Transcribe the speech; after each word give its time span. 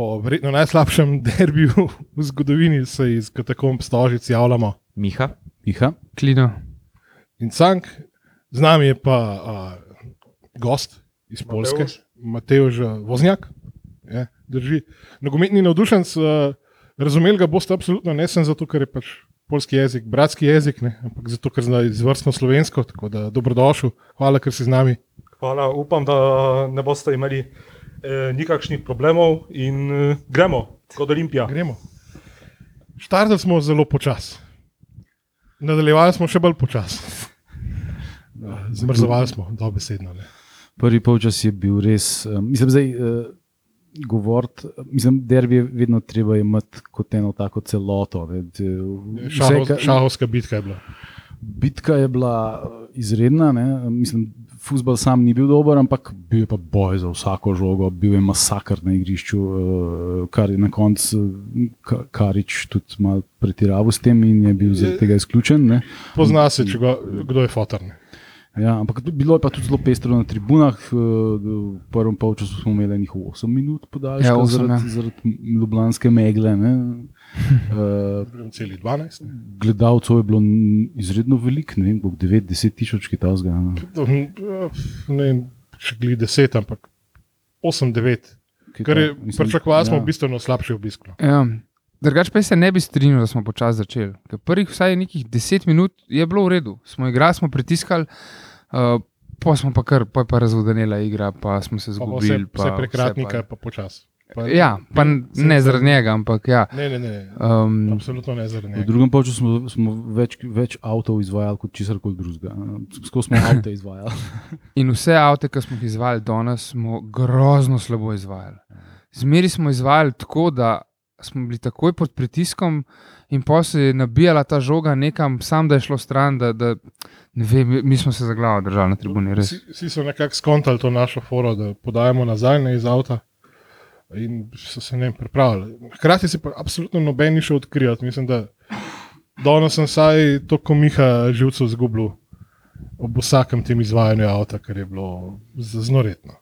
po 0.00 0.16
verjetno 0.24 0.48
najslabšem 0.56 1.18
derbiju 1.28 1.90
v 2.16 2.24
zgodovini 2.24 2.86
se 2.88 3.04
iz 3.18 3.28
katakomb 3.28 3.82
Stožic 3.84 4.30
javljamo. 4.30 4.72
Miha, 4.96 5.28
Miha, 5.66 5.92
Klino. 6.16 6.50
In 7.38 7.50
Cank, 7.52 7.84
z 8.50 8.60
nami 8.64 8.86
je 8.86 8.94
pa 8.96 9.16
a, 9.16 9.54
gost 10.56 11.02
iz 11.28 11.42
Polske, 11.44 11.84
Mateož 12.16 12.80
Voznjak. 13.04 13.44
Je, 14.08 14.24
drži. 14.48 14.80
Nogometni 15.20 15.60
navdušenc, 15.62 16.16
a, 16.16 16.52
razumeli 16.96 17.36
ga 17.36 17.46
boste 17.46 17.76
absolutno 17.76 18.16
ne 18.16 18.28
sem 18.28 18.44
zato, 18.48 18.64
ker 18.64 18.86
je 18.86 18.88
pač 18.88 19.10
polski 19.52 19.76
jezik, 19.76 20.06
bratski 20.08 20.48
jezik, 20.48 20.80
ne, 20.80 20.94
ampak 21.04 21.28
zato, 21.28 21.52
ker 21.52 21.66
zna 21.66 21.82
izvrstno 21.90 22.32
slovensko. 22.32 22.86
Tako 22.88 23.12
da 23.12 23.28
dobrodošel, 23.28 23.92
hvala, 24.16 24.40
ker 24.40 24.56
si 24.56 24.64
z 24.64 24.72
nami. 24.72 24.96
Hvala, 25.42 25.68
upam, 25.76 26.08
da 26.08 26.16
ne 26.72 26.84
boste 26.86 27.12
imeli 27.12 27.44
eh, 28.02 28.32
nikakšnih 28.36 28.84
problemov 28.84 29.46
in 29.50 29.90
eh, 29.90 30.16
gremo 30.28 30.66
kot 30.94 31.10
Olimpija. 31.10 31.46
Gremo. 31.46 31.76
Štartali 32.98 33.38
smo 33.38 33.60
zelo 33.60 33.84
počasi. 33.84 34.38
Nadaljevali 35.60 36.12
smo 36.12 36.28
še 36.28 36.40
bolj 36.40 36.56
počasi. 36.60 37.00
Zmrzovali 38.72 39.28
smo, 39.28 39.50
dobesedno. 39.52 40.14
Ne. 40.14 40.24
prvi 40.80 41.00
polčas 41.00 41.44
je 41.44 41.52
bil 41.52 41.80
res, 41.84 42.26
mislim, 42.40 42.70
zdaj. 42.70 42.94
Uh, 42.94 43.20
Govoriti, 44.06 44.68
mislim, 44.86 45.16
derbi 45.26 45.56
je 45.56 45.62
vedno 45.62 45.98
treba 46.00 46.36
imeti 46.38 46.78
kot 46.94 47.14
eno 47.14 47.32
tako 47.34 47.60
celoto. 47.60 48.20
šahovska 49.82 50.26
bitka 50.26 50.56
je 50.56 50.62
bila. 50.62 50.76
Bitka 51.40 51.96
je 51.98 52.08
bila 52.08 52.36
uh, 52.62 52.86
izredna, 52.94 53.50
ne? 53.52 53.90
mislim, 53.90 54.28
futbol 54.60 54.96
sam 54.96 55.24
ni 55.24 55.32
bil 55.34 55.48
dober, 55.48 55.78
ampak 55.80 56.12
bil 56.30 56.40
je 56.44 56.46
pa 56.46 56.56
boj 56.60 56.98
za 57.00 57.08
vsako 57.08 57.54
žogo, 57.56 57.90
bil 57.90 58.12
je 58.14 58.20
masakr 58.20 58.82
na 58.84 58.92
igrišču, 58.92 59.38
uh, 59.40 60.28
kar 60.30 60.50
je 60.52 60.58
na 60.58 60.68
koncu 60.70 61.20
Ka- 61.82 62.04
Karič 62.12 62.66
tudi 62.68 62.98
malo 62.98 63.22
pretiraval 63.40 63.88
s 63.92 63.98
tem 63.98 64.20
in 64.24 64.44
je 64.44 64.54
bil 64.54 64.74
zaradi 64.74 64.98
tega 64.98 65.16
izključen. 65.16 65.66
Ne? 65.66 65.80
Pozna 66.14 66.44
se, 66.50 66.66
če 66.68 66.78
ga, 66.78 66.94
kdo 67.24 67.40
je 67.40 67.48
fotor. 67.48 67.80
Ja, 68.58 68.80
ampak 68.80 69.00
bilo 69.14 69.38
je 69.38 69.40
pa 69.40 69.50
tudi 69.50 69.66
zelo 69.70 69.78
pestro 69.78 70.10
na 70.16 70.24
tribunah. 70.26 70.74
uh, 70.92 70.98
V 71.38 71.78
prvem 71.90 72.16
polčasu 72.16 72.60
smo 72.60 72.72
imeli 72.72 72.98
njih 72.98 73.10
8 73.10 73.46
minut 73.46 73.86
podaljška 73.90 74.26
Ja, 74.26 74.34
ja, 74.34 74.38
osem, 74.38 74.66
zaradi, 74.66 74.72
ja. 74.72 74.88
zaradi 74.88 75.38
ljubljanske 75.60 76.10
megle. 76.10 76.56
ne. 76.56 76.72
Uh, 77.70 78.50
Celi 78.50 78.76
12. 78.76 79.22
ne. 79.22 79.30
gledalcev 79.60 80.16
je 80.16 80.22
bilo 80.22 80.40
izredno 80.98 81.36
veliko, 81.36 81.74
ne 81.76 81.84
vem, 81.86 82.00
9-10 82.02 82.74
tisoč 82.74 83.06
kitajskega. 83.06 83.54
Ne 85.08 85.22
vem, 85.22 85.44
če 85.78 85.94
gli 86.00 86.16
10, 86.18 86.58
ampak 86.58 86.90
8-9. 87.62 88.34
Kar 88.82 88.98
je 88.98 89.14
pričakovali, 89.38 89.86
smo 89.86 89.96
ja. 89.96 90.02
bistveno 90.02 90.38
slabši 90.38 90.72
obisk. 90.72 91.06
no. 91.06 91.14
Ja. 91.22 91.46
Drugač 92.00 92.30
pa 92.30 92.40
se 92.40 92.56
ne 92.56 92.72
bi 92.72 92.80
strinjal, 92.80 93.20
da 93.20 93.26
smo 93.26 93.44
počasi 93.44 93.76
začeli. 93.78 94.12
Ker 94.26 94.38
prvih 94.40 94.68
vsaj 94.68 94.96
nekih 94.96 95.26
deset 95.26 95.66
minut 95.66 95.92
je 96.08 96.26
bilo 96.26 96.44
v 96.44 96.48
redu. 96.50 96.78
Smo 96.84 97.06
igrali, 97.06 97.34
smo 97.34 97.48
pritiskali, 97.48 98.06
uh, 98.72 99.00
pa 99.38 99.56
smo 99.56 99.72
pa 99.72 99.82
kar, 99.82 100.04
pa 100.06 100.20
je 100.20 100.26
pa 100.26 100.38
razvodenela 100.38 100.98
igra, 100.98 101.32
pa 101.32 101.60
smo 101.60 101.78
se 101.78 101.90
Pa 101.90 101.98
pa 101.98 102.04
Vse, 102.06 102.26
zgubili. 102.26 102.46
vse 102.46 102.70
prekratnika, 102.76 103.42
pa- 103.42 103.48
pa 103.48 103.56
počasi. 103.58 104.06
Pa- 104.30 104.46
Ja, 104.46 104.78
pa 104.94 105.02
n- 105.02 105.26
ne 105.34 105.60
zaradi 105.60 105.84
njega, 105.84 106.12
ampak 106.12 106.48
ja. 106.48 106.66
Ne, 106.72 106.88
ne, 106.88 106.98
ne. 107.00 107.28
Um, 107.36 107.92
Absolutno 107.92 108.34
ne 108.34 108.48
zaradi 108.48 108.66
V 108.68 108.70
njega. 108.70 108.86
drugem 108.86 109.10
polčasu 109.10 109.36
smo, 109.36 109.68
smo 109.68 109.92
več, 110.06 110.38
več 110.44 110.76
avtomobilov 110.78 111.20
izvajali 111.20 111.58
kot 111.58 111.72
česar 111.72 111.98
koli 111.98 112.14
drugega. 112.14 112.54
Skozi 113.04 113.26
smo 113.26 113.36
avto 113.50 113.70
izvajali. 113.70 114.12
In 114.76 114.90
vse 114.90 115.16
avte, 115.16 115.48
ki 115.48 115.60
smo 115.60 115.76
jih 115.76 115.82
izvajali 115.84 116.20
danes, 116.22 116.68
smo 116.68 117.00
grozno 117.02 117.78
slabo 117.78 118.12
izvajali. 118.12 118.56
Zmeri 119.12 119.48
smo 119.48 119.70
izvajali 119.70 120.12
tako, 120.14 120.50
da 120.52 120.78
smo 121.22 121.46
bili 121.46 121.58
takoj 121.58 121.92
pod 121.92 122.12
pritiskom, 122.12 122.84
in 123.28 123.42
pa 123.42 123.62
se 123.62 123.80
je 123.80 123.94
nabijala 123.94 124.44
ta 124.44 124.60
žoga 124.60 124.94
nekam, 124.94 125.40
sam 125.40 125.68
da 125.68 125.74
je 125.74 125.80
šlo 125.80 125.98
stran. 125.98 126.38
Da, 126.38 126.52
da, 126.52 126.74
vem, 127.34 127.80
mi- 127.84 127.96
smo 127.96 128.12
se 128.12 128.24
za 128.24 128.34
glavo 128.34 128.60
držali 128.60 128.90
na 128.90 128.96
tribuni, 128.96 129.34
res. 129.34 129.46
Vsi, 129.46 129.60
vsi 129.70 129.90
so 129.90 130.02
nekako 130.02 130.34
skontali 130.34 130.78
to 130.78 130.90
našo 130.90 131.20
foro, 131.20 131.54
da 131.54 131.74
podajamo 131.74 132.24
nazaj 132.24 132.58
ne 132.58 132.74
iz 132.74 132.84
avta. 132.86 133.18
In 134.12 134.50
so 134.56 134.80
se 134.80 134.96
ne 134.96 135.12
pripravili. 135.12 135.78
Hkrati 135.94 136.28
se 136.28 136.38
pa 136.38 136.50
absolutno 136.56 137.00
noben 137.00 137.34
ni 137.34 137.40
šel 137.40 137.56
odkrivati. 137.56 138.04
Mislim, 138.04 138.26
da 138.26 138.46
danes 139.36 139.74
sem 139.74 139.86
saj 139.86 140.16
to 140.46 140.58
komiha 140.58 141.32
živcev 141.32 141.66
zgubil 141.66 142.08
ob 142.98 143.18
vsakem 143.18 143.62
tem 143.64 143.80
izvajanju 143.80 144.24
avta, 144.24 144.58
kar 144.58 144.76
je 144.76 144.86
bilo 144.86 145.38
z- 145.56 145.80
znoretno. 145.80 146.32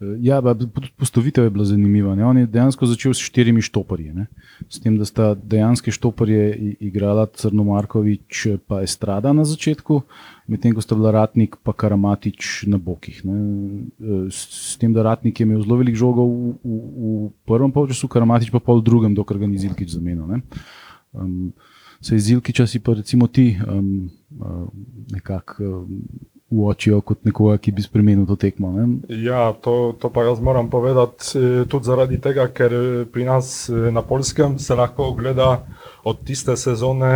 Ja, 0.00 0.38
pa 0.40 0.54
tudi 0.56 0.88
postavitev 0.96 1.44
je 1.44 1.50
bila 1.50 1.64
zanimiva. 1.64 2.14
Ne? 2.14 2.24
On 2.24 2.38
je 2.38 2.46
dejansko 2.48 2.86
začel 2.88 3.12
s 3.12 3.20
štirimi 3.20 3.60
štoparji. 3.60 4.14
Ne? 4.16 4.26
S 4.68 4.80
tem, 4.80 4.96
da 4.96 5.04
sta 5.04 5.34
dejansko 5.34 5.92
štoparje 5.92 6.76
igrala 6.80 7.26
Crnomarkovič 7.28 8.46
in 8.48 8.78
Estrada 8.80 9.34
na 9.36 9.44
začetku, 9.44 10.00
medtem 10.48 10.72
ko 10.72 10.80
sta 10.80 10.96
bila 10.96 11.12
Ratnik 11.12 11.58
in 11.60 11.76
Karamatič 11.76 12.64
na 12.72 12.80
bokih. 12.80 13.20
Ne? 13.28 13.36
E, 14.00 14.22
S, 14.32 14.78
tem, 14.80 14.94
da 14.96 15.04
Ratnik 15.04 15.40
je 15.40 15.44
imel 15.44 15.60
zelo 15.60 15.76
velik 15.76 16.00
žogov 16.00 16.32
v, 16.32 16.54
v, 16.64 16.80
v 17.28 17.28
prvem 17.44 17.68
polčasu, 17.72 18.08
Karamatič 18.08 18.48
pa 18.48 18.60
pol 18.60 18.80
v 18.80 18.88
drugem, 18.88 19.12
dokler 19.12 19.44
ga 19.44 19.52
ni 19.52 19.60
Zilkič 19.60 19.92
zamenil. 20.00 20.24
Um, 21.12 21.52
se 22.00 22.16
iz 22.16 22.24
Zilkiča 22.24 22.64
si 22.64 22.80
pa 22.80 22.96
recimo 22.96 23.28
ti 23.28 23.52
um, 23.68 24.08
nekako 25.12 25.84
um, 25.84 26.00
uočijo 26.50 27.00
kot 27.00 27.24
nekoga, 27.24 27.56
ki 27.62 27.72
bi 27.72 27.82
spremenil 27.82 28.26
to 28.26 28.36
tekmo. 28.36 28.72
Ne? 28.74 28.86
Ja, 29.22 29.52
to, 29.52 29.94
to 30.00 30.10
pa 30.10 30.24
jaz 30.26 30.40
moram 30.42 30.70
povedati 30.70 31.38
eh, 31.38 31.64
tudi 31.70 31.86
zaradi 31.86 32.18
tega, 32.20 32.48
ker 32.50 32.74
eh, 32.74 33.04
pri 33.12 33.26
nas 33.28 33.68
eh, 33.70 33.90
na 33.94 34.02
Polskem 34.02 34.58
se 34.58 34.74
lahko 34.74 35.12
ogleda 35.14 35.62
od 36.04 36.24
tiste 36.24 36.56
sezone 36.56 37.10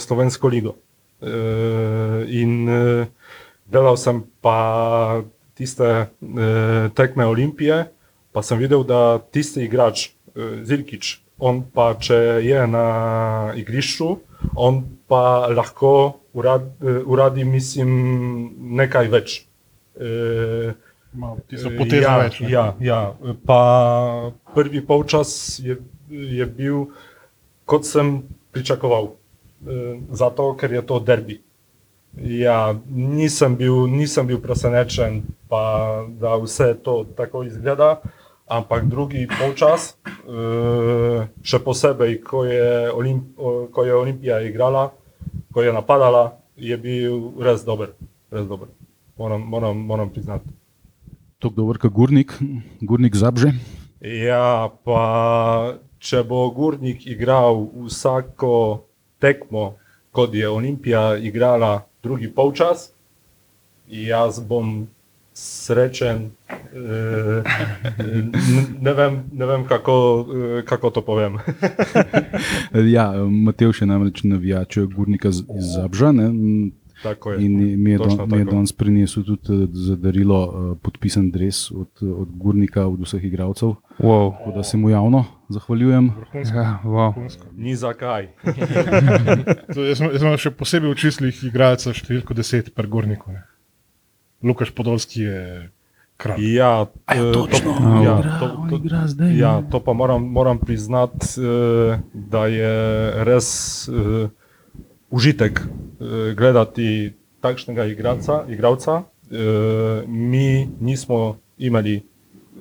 Slovensko 0.00 0.48
ligo. 0.48 0.74
In 1.20 2.52
gledal 3.68 3.96
sem 4.00 4.22
pa 4.40 5.20
tiste 5.58 6.08
tekme 6.94 7.26
Olimpije, 7.26 7.82
pa 8.32 8.42
sem 8.42 8.58
videl, 8.58 8.86
da 8.86 9.18
tisti 9.18 9.66
igrač, 9.66 10.06
Zilkič, 10.64 11.18
on 11.38 11.60
pa 11.74 11.90
če 12.00 12.16
je 12.46 12.64
na 12.70 12.86
igrišču, 13.60 14.14
on 14.56 14.82
pa 15.08 15.48
lahko 15.48 16.20
urad, 16.34 16.68
eh, 16.82 17.00
uradi, 17.06 17.44
mislim, 17.44 17.90
nekaj 18.78 19.08
več. 19.08 19.38
Eh, 20.00 20.72
Tisto 21.48 21.70
poteza 21.78 22.04
ja, 22.04 22.16
več. 22.20 22.40
ne. 22.40 22.50
Ja, 22.52 22.64
ja. 22.80 23.00
Pa 23.46 23.60
prvi 24.54 24.84
polčas 24.86 25.58
je, 25.64 25.78
je 26.10 26.46
bil, 26.46 26.84
kot 27.66 27.88
sem 27.88 28.20
pričakoval, 28.52 29.18
Eh, 29.66 30.00
zato 30.10 30.54
ker 30.54 30.72
je 30.72 30.82
to 30.86 31.00
derbi. 31.00 31.40
Ja, 32.22 32.74
nisem 32.88 33.56
bil, 33.56 33.86
nisem 33.90 34.26
bil 34.26 34.38
presenečen, 34.38 35.22
pa 35.48 36.06
da 36.20 36.36
vse 36.38 36.74
to 36.82 37.04
tako 37.16 37.42
izgleda, 37.42 37.98
ampak 38.48 38.88
drugi 38.88 39.28
polčas, 39.28 39.94
eh, 40.04 41.28
še 41.44 41.58
posebej, 41.60 42.18
ko 42.24 42.44
je, 42.48 42.90
Olimp, 42.92 43.36
ko 43.72 43.84
je 43.84 43.94
Olimpija 43.94 44.40
igrala, 44.40 44.90
ko 45.52 45.62
je 45.62 45.72
napadala, 45.72 46.40
je 46.56 46.76
bil 46.76 47.32
res 47.38 47.64
dober. 47.64 47.94
Res 48.32 48.48
dober. 48.48 48.68
Moram, 49.18 49.42
moram, 49.42 49.76
moram 49.76 50.10
priznati. 50.10 50.48
Tako 51.38 51.54
dober, 51.54 51.78
kot 51.78 51.92
Gurnik, 51.92 52.34
Gurnik 52.80 53.14
Zabže. 53.14 53.52
Ja, 54.02 54.70
pa 54.84 55.78
če 55.98 56.22
bo 56.26 56.48
Gurnik 56.54 57.06
igral 57.06 57.66
vsako 57.86 58.86
tekmo, 59.22 59.76
kot 60.14 60.34
je 60.34 60.48
Olimpija 60.48 61.18
igrala 61.18 61.86
drugi 62.02 62.30
polčas, 62.30 62.92
jaz 63.86 64.40
bom 64.40 64.86
srečen. 65.38 66.30
Eh, 66.48 67.42
ne, 68.80 68.92
vem, 68.92 69.24
ne 69.32 69.46
vem, 69.46 69.64
kako, 69.64 69.94
eh, 70.26 70.62
kako 70.64 70.90
to 70.90 71.02
povem. 71.02 71.38
Ja, 72.88 73.12
Matej 73.24 73.72
še 73.72 73.86
namreč 73.86 74.24
navijač 74.24 74.78
Gurnika 74.88 75.30
z- 75.30 75.46
iz 75.48 75.72
Zabža. 75.72 76.12
Ne? 76.12 76.26
Tako 76.98 77.32
je. 77.32 77.44
In 77.44 77.52
mi 77.78 77.90
je, 77.90 77.98
Točno 77.98 78.16
don, 78.18 78.30
mi 78.30 78.38
je 78.38 78.44
danes 78.46 78.72
prinesel 78.72 79.22
tudi 79.22 79.54
eh, 79.54 79.68
za 79.70 79.96
darilo 79.96 80.40
podpisan 80.82 81.30
dres 81.30 81.70
od, 81.70 81.90
od 82.02 82.28
Gurnika, 82.34 82.86
od 82.86 83.00
vseh 83.00 83.22
igralcev. 83.22 83.76
Wow. 83.98 84.32
Tako 84.32 84.52
da 84.52 84.62
se 84.62 84.76
mu 84.76 84.90
javno 84.90 85.24
zahvaljujem. 85.48 86.10
Ja, 86.34 86.80
wow. 86.84 87.14
Ni 87.54 87.76
zakaj. 87.76 88.28
To, 89.74 89.84
jaz, 89.84 90.00
jaz 90.00 90.18
sem 90.18 90.36
še 90.38 90.50
posebej 90.50 90.90
v 90.90 90.96
čislih 90.96 91.44
igralca 91.44 91.92
številko 91.92 92.34
10, 92.34 92.72
pregorniku. 92.72 93.36
Lukaš 94.42 94.70
Podolski 94.70 95.22
je 95.22 95.70
kralj. 96.16 96.54
Ja, 96.54 96.86
eh, 97.06 97.16
to, 97.32 97.48
ja, 98.04 98.38
to, 98.40 98.54
on 98.58 98.70
to, 98.70 98.76
igra 98.76 99.06
zdaj. 99.06 99.38
Ja, 99.38 99.62
to 99.70 99.80
pa 99.80 99.92
moram, 99.92 100.22
moram 100.22 100.58
priznati, 100.58 101.26
eh, 101.40 101.98
da 102.14 102.46
je 102.46 102.74
res 103.24 103.88
eh, 103.88 104.28
užitek 105.10 105.60
eh, 105.60 106.34
gledati 106.34 107.14
takšnega 107.40 107.84
igralca. 107.84 108.44
igralca. 108.48 109.02
Eh, 109.30 110.02
mi 110.06 110.68
nismo 110.80 111.36
imeli 111.58 112.02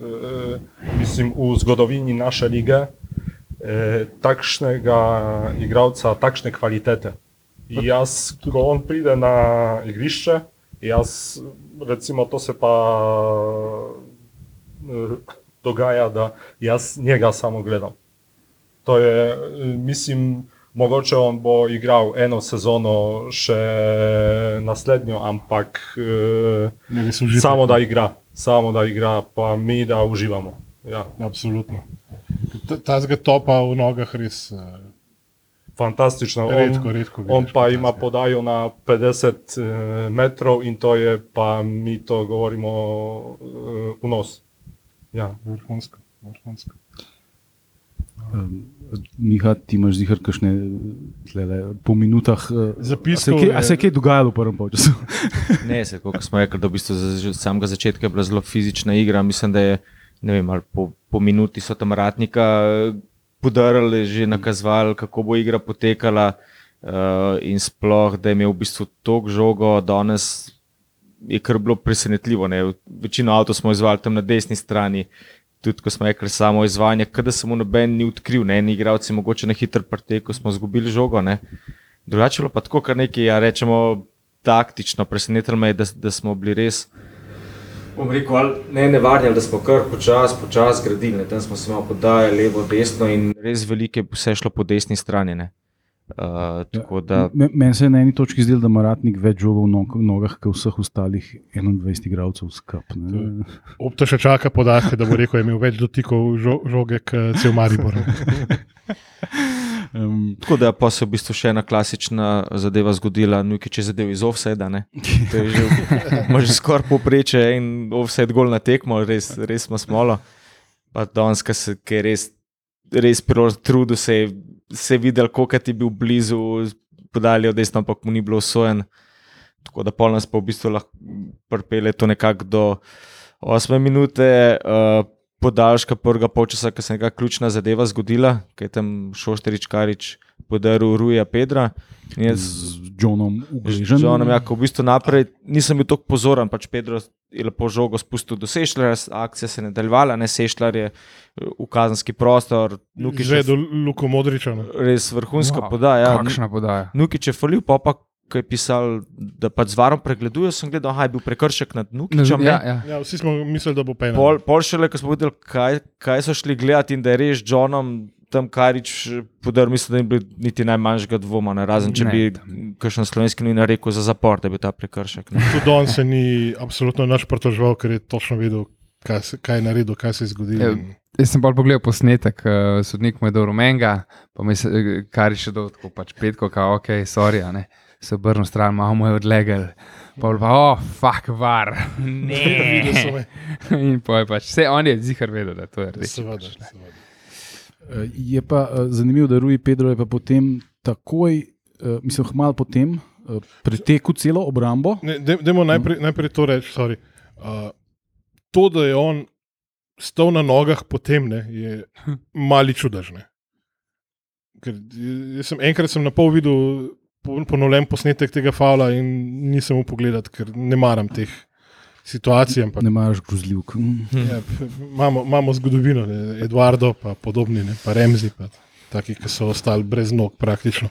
e, 0.01 0.59
mislim, 1.00 1.33
v 1.38 1.56
zgodovini 1.59 2.13
naše 2.13 2.47
lige 2.47 2.85
e, 3.59 4.06
takšnega 4.21 5.00
igralca, 5.59 6.15
takšne 6.15 6.51
kvalitete. 6.51 7.13
Jaz, 7.69 8.38
ko 8.39 8.71
on 8.71 8.81
pride 8.88 9.15
na 9.15 9.33
igrišče, 9.85 10.39
jaz, 10.81 11.39
recimo, 11.81 12.25
to 12.25 12.39
se 12.39 12.53
pa 12.53 12.74
e, 14.83 15.15
dogaja, 15.63 16.09
da 16.09 16.29
jaz 16.59 16.97
njega 16.97 17.31
samo 17.31 17.62
gledam. 17.62 17.91
To 18.83 18.97
je, 18.97 19.38
mislim, 19.77 20.44
mogoče 20.74 21.15
on 21.18 21.39
bo 21.39 21.68
igral 21.68 22.13
eno 22.18 22.41
sezono, 22.41 22.94
še 23.31 23.57
naslednjo, 24.62 25.19
ampak 25.19 25.79
Ne, 26.89 27.07
užitek. 27.07 27.41
samo 27.41 27.65
da 27.65 27.79
igra, 27.79 28.06
samo 28.33 28.71
da 28.71 28.85
igra, 28.85 29.21
pa 29.33 29.56
mi 29.56 29.85
da 29.85 30.03
uživamo. 30.03 30.57
Ja. 30.85 31.06
Absolutno. 31.19 31.83
Ta- 32.68 32.77
Ta 32.77 33.00
zga 33.01 33.15
topa 33.18 33.62
v 33.62 33.75
nogah 33.75 34.15
res 34.15 34.53
Fantastično. 35.77 36.47
On, 36.47 36.53
redko, 36.53 36.91
redko. 36.91 37.25
on 37.27 37.44
vidiš 37.44 37.53
pa 37.53 37.69
ima 37.69 37.94
podajo 37.94 38.41
na 38.41 38.69
50 38.85 39.33
eh, 39.56 40.09
metrov 40.09 40.63
in 40.63 40.75
to 40.75 40.95
je, 40.95 41.21
pa 41.33 41.63
mi 41.63 42.00
to 42.00 42.25
govorimo 42.25 42.69
eh, 42.69 43.97
v 44.03 44.07
nos. 44.07 44.41
Ja. 45.13 45.35
Vrhunsko, 45.45 46.00
vrhunsko. 46.21 46.75
Um, 48.33 48.65
Miha, 49.18 49.53
ti 49.56 49.75
imaš 49.75 49.95
zihar 49.95 50.19
kakšne 50.19 50.50
tlele, 51.31 51.74
po 51.83 51.94
minutah. 51.94 52.39
a 52.39 52.83
se 53.15 53.31
je 53.31 53.38
kaj- 53.38 53.56
A 53.56 53.62
se 53.62 53.74
je 53.74 53.77
kaj 53.77 53.91
dogajalo 53.91 54.29
v 54.29 54.33
prvem 54.33 54.57
polčasu? 54.57 54.91
Ne, 55.65 55.85
se, 55.85 56.00
kot 56.00 56.24
smo 56.24 56.39
rekli, 56.39 56.59
da 56.59 56.68
v 56.68 56.71
bistvu 56.71 56.95
za- 56.95 57.33
samega 57.33 57.68
začetka 57.68 58.06
je 58.06 58.09
bila 58.09 58.24
zelo 58.24 58.41
fizična 58.41 58.95
igra. 58.95 59.21
Mislim, 59.24 59.51
da 59.51 59.59
je 59.59 59.77
ne 60.21 60.33
vem, 60.33 60.50
ali 60.50 60.62
po, 60.71 60.91
po 61.09 61.19
minuti 61.19 61.62
so 61.62 61.75
tam 61.75 61.94
ratnika 61.94 62.44
podarili, 63.42 64.06
že 64.06 64.28
nakazovali, 64.28 64.95
kako 64.95 65.24
bo 65.24 65.36
igra 65.36 65.60
potekala. 65.60 66.34
Uh, 66.78 67.42
in 67.42 67.57
sploh, 67.60 68.19
da 68.22 68.30
je 68.30 68.38
imel 68.38 68.51
v 68.54 68.62
bistvu 68.62 68.86
tok 69.01 69.31
žogo, 69.34 69.81
danes 69.81 70.54
je 71.25 71.39
kar 71.39 71.57
bilo 71.57 71.75
presenetljivo. 71.75 72.48
Ne? 72.48 72.74
Večino 72.86 73.34
avto 73.34 73.54
smo 73.54 73.72
izvali 73.72 73.98
tam 73.98 74.13
na 74.13 74.22
desni 74.22 74.56
strani, 74.56 75.07
tudi 75.62 75.81
ko 75.81 75.89
smo 75.89 76.06
rekli 76.06 76.30
samo 76.30 76.66
izvajanje, 76.66 77.06
kada 77.06 77.31
se 77.31 77.48
mu 77.48 77.56
noben 77.56 77.98
ni 77.98 78.06
odkril, 78.06 78.45
ne 78.45 78.60
eni 78.60 78.74
igravci, 78.74 79.13
mogoče 79.13 79.48
na 79.48 79.54
hiter 79.54 79.84
preteku 79.84 80.34
smo 80.34 80.54
izgubili 80.54 80.92
žogo. 80.92 81.22
Ne? 81.22 81.38
Drugače 82.06 82.44
je 82.44 82.50
pa 82.50 82.62
tako, 82.62 82.81
kar 82.81 82.98
nekaj, 82.98 83.24
ja, 83.24 83.39
rečemo, 83.39 84.06
taktično. 84.42 85.06
Presenetilo 85.06 85.57
me 85.57 85.68
je, 85.68 85.74
da, 85.74 85.86
da 85.95 86.12
smo 86.12 86.36
bili 86.36 86.54
res. 86.54 86.88
Bom 87.97 88.11
rekel, 88.11 88.35
ali 88.35 88.51
ne 88.71 88.89
nevarni, 88.89 89.33
da 89.33 89.41
smo 89.41 89.59
kar 89.59 89.81
počasi, 89.91 90.35
počasi 90.41 90.83
gradili. 90.85 91.17
ne. 91.17 91.25
Tam 91.25 91.41
smo 91.41 91.55
se 91.55 91.71
malo 91.71 91.85
podajali, 91.85 92.38
levo, 92.39 92.63
desno 92.63 93.07
in 93.07 93.31
res 93.39 93.65
veliko 93.65 93.99
je 93.99 94.05
vse 94.11 94.35
šlo 94.35 94.49
po 94.51 94.63
desni 94.65 94.95
strani. 94.95 95.35
Ne. 95.35 95.49
Uh, 96.09 96.23
tako 96.65 97.01
da 97.01 97.29
Me- 97.33 97.49
Meni 97.53 97.73
se 97.73 97.83
je 97.83 97.89
na 97.89 97.99
eni 97.99 98.13
točki 98.13 98.39
zdelo, 98.41 98.59
da 98.59 98.67
ima 98.67 98.81
ratnik 98.81 99.17
več 99.17 99.39
žogov 99.39 99.63
v 99.63 99.69
nog- 99.69 99.97
nogah, 100.01 100.38
kot 100.38 100.55
vseh 100.55 100.77
ostalih 100.79 101.25
21 101.53 102.05
igralcev 102.05 102.47
skupaj. 102.49 102.95
Opta 103.77 104.05
še 104.05 104.17
čaka 104.17 104.50
podatke, 104.50 104.95
da 104.95 105.03
bo 105.03 105.15
rekel, 105.15 105.33
da 105.33 105.39
je 105.39 105.43
imel 105.43 105.59
več 105.59 105.75
dotikov 105.75 106.38
žo, 106.38 106.61
žoge, 106.65 107.01
kot 107.01 107.35
cel 107.35 107.51
Maribor. 107.51 107.97
Um, 109.97 110.35
Tako 110.41 110.57
da 110.57 110.71
pa 110.71 110.89
se 110.89 111.03
je 111.03 111.07
v 111.07 111.11
bistvu 111.15 111.33
še 111.33 111.49
ena 111.49 111.63
klasična 111.65 112.47
zadeva 112.61 112.91
zgodila, 112.94 113.39
nuki 113.44 113.69
če 113.73 113.88
zadev 113.89 114.11
iz. 114.13 114.21
To 114.21 114.49
je 114.51 115.49
že, 115.49 115.63
že 116.45 116.53
skoraj 116.53 116.85
popreče 116.89 117.41
in 117.57 117.89
offsed 117.95 118.33
gol 118.35 118.51
na 118.53 118.59
tekmo, 118.59 118.99
res, 119.07 119.31
res 119.38 119.65
smo 119.65 119.79
smolo. 119.81 120.19
Pa 120.94 121.07
se 121.53 121.77
ki 121.81 121.95
je 121.95 122.01
res, 122.01 122.29
res 122.94 123.23
trudu 123.63 123.95
se 123.95 124.13
je, 124.13 124.29
se 124.73 124.95
je 124.95 124.99
videl, 124.99 125.27
koliko 125.27 125.55
je 125.55 125.73
bil 125.73 125.89
blizu, 125.89 126.67
podali 127.11 127.47
od 127.47 127.55
desno, 127.55 127.79
ampak 127.79 128.03
mu 128.03 128.11
ni 128.11 128.21
bilo 128.21 128.38
usojen. 128.38 128.83
Tako 129.63 129.83
da 129.83 129.91
pol 129.91 130.13
nas 130.13 130.25
pa 130.25 130.38
v 130.38 130.47
bistvu 130.51 130.69
lahko 130.69 130.91
pripelje 131.50 131.93
to 131.93 132.07
nekako 132.07 132.45
do 132.45 132.63
8 133.41 133.79
minute. 133.79 134.57
Uh, 134.61 135.16
Podaljška 135.39 135.95
prvega 135.95 136.28
polčasa, 136.28 136.72
ki 136.72 136.81
se 136.81 136.94
je 136.94 136.98
neka 136.98 137.12
ključna 137.13 137.50
zadeva 137.54 137.86
zgodila, 137.86 138.39
ki 138.57 138.66
je 138.66 138.74
tam 138.80 138.88
Šošterič 139.13 139.68
Karič 139.69 140.16
podaril 140.48 140.98
Ruja 140.98 141.25
Pedra. 141.25 141.69
In 142.18 142.30
jaz 142.31 142.39
z 142.39 142.92
Johnom 142.98 143.44
z 143.44 143.54
Ugležem. 143.54 144.00
Johnom, 144.00 144.30
ja, 144.31 144.39
ko 144.39 144.56
v 144.56 144.63
bistvu 144.63 144.86
naprej 144.88 145.28
nisem 145.44 145.78
bil 145.78 145.86
tako 145.86 146.07
pozoren, 146.07 146.48
pač 146.50 146.66
Pedro 146.72 147.01
je 147.28 147.44
lepo 147.44 147.68
žogo 147.68 148.00
spustil 148.00 148.39
do 148.39 148.48
Sešlera, 148.48 148.95
akcija 148.95 149.50
se 149.50 149.60
je 149.60 149.66
nadaljevala, 149.68 150.16
ne 150.16 150.28
Sešler 150.31 150.75
je 150.75 150.86
eh, 150.88 150.94
v 151.36 151.68
kazenski 151.68 152.16
prostor, 152.16 152.80
Nukič 152.95 153.28
Že 153.28 153.44
do 153.44 153.56
Luko 153.60 154.07
Modriča. 154.07 154.56
no. 154.56 154.63
res 154.72 155.12
vrhunska 155.12 155.60
Wow, 155.60 155.68
wow, 155.68 155.69
podaja. 155.69 156.16
Kakšna 156.16 156.48
podaja. 156.50 156.89
Nukič 156.95 157.28
je 157.28 157.34
falil, 157.36 157.62
pa 157.62 157.75
pa 157.78 158.00
ko 158.29 158.38
je 158.38 158.44
pisal, 158.44 159.00
da 159.18 159.50
pač 159.50 159.71
z 159.71 159.79
varom 159.79 160.00
pregleduje, 160.03 160.51
sem 160.51 160.69
gledal, 160.69 160.91
da 160.94 161.03
je 161.03 161.13
bil 161.15 161.24
prekršek 161.24 161.74
nad 161.75 161.88
Nukičem. 161.91 162.44
Ja, 162.44 162.59
ja. 162.63 162.75
Ja, 162.88 163.00
vsi 163.00 163.18
smo 163.18 163.33
mislili, 163.45 163.75
da 163.75 163.83
bo 163.83 163.95
penal. 163.95 164.19
Pol, 164.19 164.39
pol 164.44 164.62
šele, 164.62 164.89
ko 164.91 165.00
smo 165.00 165.15
videli, 165.15 165.31
kaj, 165.47 165.79
kaj 165.97 166.27
so 166.27 166.35
šli 166.35 166.56
gledati 166.56 166.94
in 166.94 167.01
da 167.01 167.15
je 167.15 167.21
res 167.24 167.41
Johnom 167.41 168.09
tam 168.29 168.50
Karič 168.51 169.07
podaril, 169.39 169.71
mislim, 169.71 169.94
da 169.94 169.97
ni 169.97 170.09
bilo 170.09 170.21
niti 170.38 170.65
najmanjšega 170.68 171.18
dvoma, 171.18 171.53
ne, 171.56 171.63
razen 171.65 171.94
če 171.95 172.03
Ne, 172.03 172.12
bi 172.12 172.24
tam. 172.35 172.75
kakšen 172.75 173.07
slovenski 173.07 173.45
novinar 173.45 173.69
rekel 173.71 173.91
za 173.95 174.03
zapor, 174.03 174.41
da 174.44 174.51
bi 174.51 174.59
ta 174.59 174.74
prekršek. 174.75 175.31
Ne. 175.31 175.39
Tudi 175.53 175.71
on 175.71 175.88
se 175.88 176.03
ni 176.03 176.24
absolutno 176.59 177.06
naš 177.07 177.24
pritoževal, 177.24 177.77
ker 177.79 177.95
je 177.95 178.00
točno 178.03 178.35
vedel, 178.35 178.65
kaj, 179.07 179.21
se, 179.24 179.39
kaj 179.39 179.62
je 179.62 179.62
naredil, 179.62 179.95
kaj 179.95 180.13
se 180.13 180.24
je 180.25 180.33
zgodilo. 180.35 180.59
Ja, 180.59 180.75
Jaz 181.18 181.31
sem 181.31 181.41
pa 181.41 181.50
pogledal 181.56 181.79
posnetek, 181.79 182.44
uh, 182.45 182.83
sodnik 182.83 183.21
mu 183.21 183.27
je 183.27 183.33
dal 183.33 183.47
rumenga, 183.47 184.03
pa 184.35 184.44
mi 184.44 184.53
se 184.56 184.69
kar 185.09 185.31
je 185.31 185.47
še 185.47 185.51
dol, 185.56 185.71
tako 185.71 185.89
pač 185.89 186.12
petko, 186.13 186.51
kao, 186.51 186.75
ok, 186.77 187.07
sorry, 187.07 187.39
a 187.41 187.56
ne. 187.56 187.63
Se 187.99 188.15
obrnil 188.15 188.45
stran, 188.45 188.75
malo 188.75 188.95
mu 188.95 189.07
je 189.07 189.13
odlegel. 189.13 189.63
Pa 190.17 190.27
je 190.27 190.39
pa, 190.39 190.51
oh, 190.51 190.79
fuck, 190.94 191.27
var. 191.29 191.71
Ne. 191.99 193.25
In 193.71 193.99
pa 193.99 194.19
je 194.19 194.25
pač, 194.25 194.44
vse 194.45 194.67
on 194.69 194.88
je 194.88 194.95
zihar 195.01 195.31
vedel, 195.31 195.53
da 195.53 195.65
to 195.65 195.81
je 195.81 195.91
res. 195.91 196.13
Seveda, 196.13 196.49
seveda. 196.61 196.94
Eh, 197.89 198.09
Je 198.13 198.41
pa 198.41 198.65
eh, 198.65 198.88
zanimivo, 198.89 199.27
da 199.27 199.39
Rui 199.39 199.57
Pedro 199.57 199.89
je 199.89 199.95
pa 199.95 200.05
potem 200.05 200.57
takoj, 200.81 201.38
eh, 201.38 201.99
mislim, 202.03 202.27
malo 202.33 202.53
potem, 202.53 202.97
pretekel 203.61 204.15
celo 204.15 204.41
obrambo. 204.41 204.97
Ne, 205.01 205.17
daj- 205.19 205.41
Dajmo 205.43 205.63
najprej, 205.65 205.97
najprej 206.00 206.29
to 206.29 206.45
reči. 206.45 206.69
sorry. 206.71 206.95
Uh, 207.38 207.69
to, 208.51 208.69
da 208.69 208.86
je 208.86 208.95
on 208.95 209.25
stal 210.00 210.31
na 210.31 210.41
nogah 210.41 210.79
potem, 210.83 211.27
ne, 211.27 211.41
je 211.50 211.83
mali 212.33 212.74
čudežne. 212.74 213.25
Ker 214.63 214.74
jaz 215.36 215.51
sem 215.51 215.60
enkrat 215.62 215.91
sem 215.91 216.01
na 216.01 216.10
pol 216.10 216.31
videl 216.31 216.88
ponovljen 217.48 217.86
posnetek 217.86 218.31
tega 218.34 218.51
fala 218.55 218.91
in 218.96 219.07
nisem 219.51 219.77
mu 219.77 219.86
pogledal, 219.88 220.25
ker 220.34 220.50
ne 220.55 220.79
maram 220.79 221.10
teh 221.12 221.31
situacij. 222.07 222.63
Ampak, 222.63 222.84
Ne 222.84 222.89
maraš 222.89 223.22
grozljivk. 223.22 223.75
Mm. 223.75 224.07
ja, 224.31 224.41
imamo, 224.79 225.24
imamo 225.27 225.53
zgodovino, 225.53 226.05
ne, 226.05 226.39
Eduardo, 226.46 226.93
pa 226.93 227.15
podobni, 227.15 227.63
ne, 227.63 227.75
pa 227.84 227.93
Remzi, 227.93 228.31
pa 228.38 228.48
taki, 228.89 229.15
ki 229.15 229.29
so 229.29 229.51
ostali 229.51 229.84
brez 229.84 230.12
nog 230.15 230.36
praktično. 230.39 230.89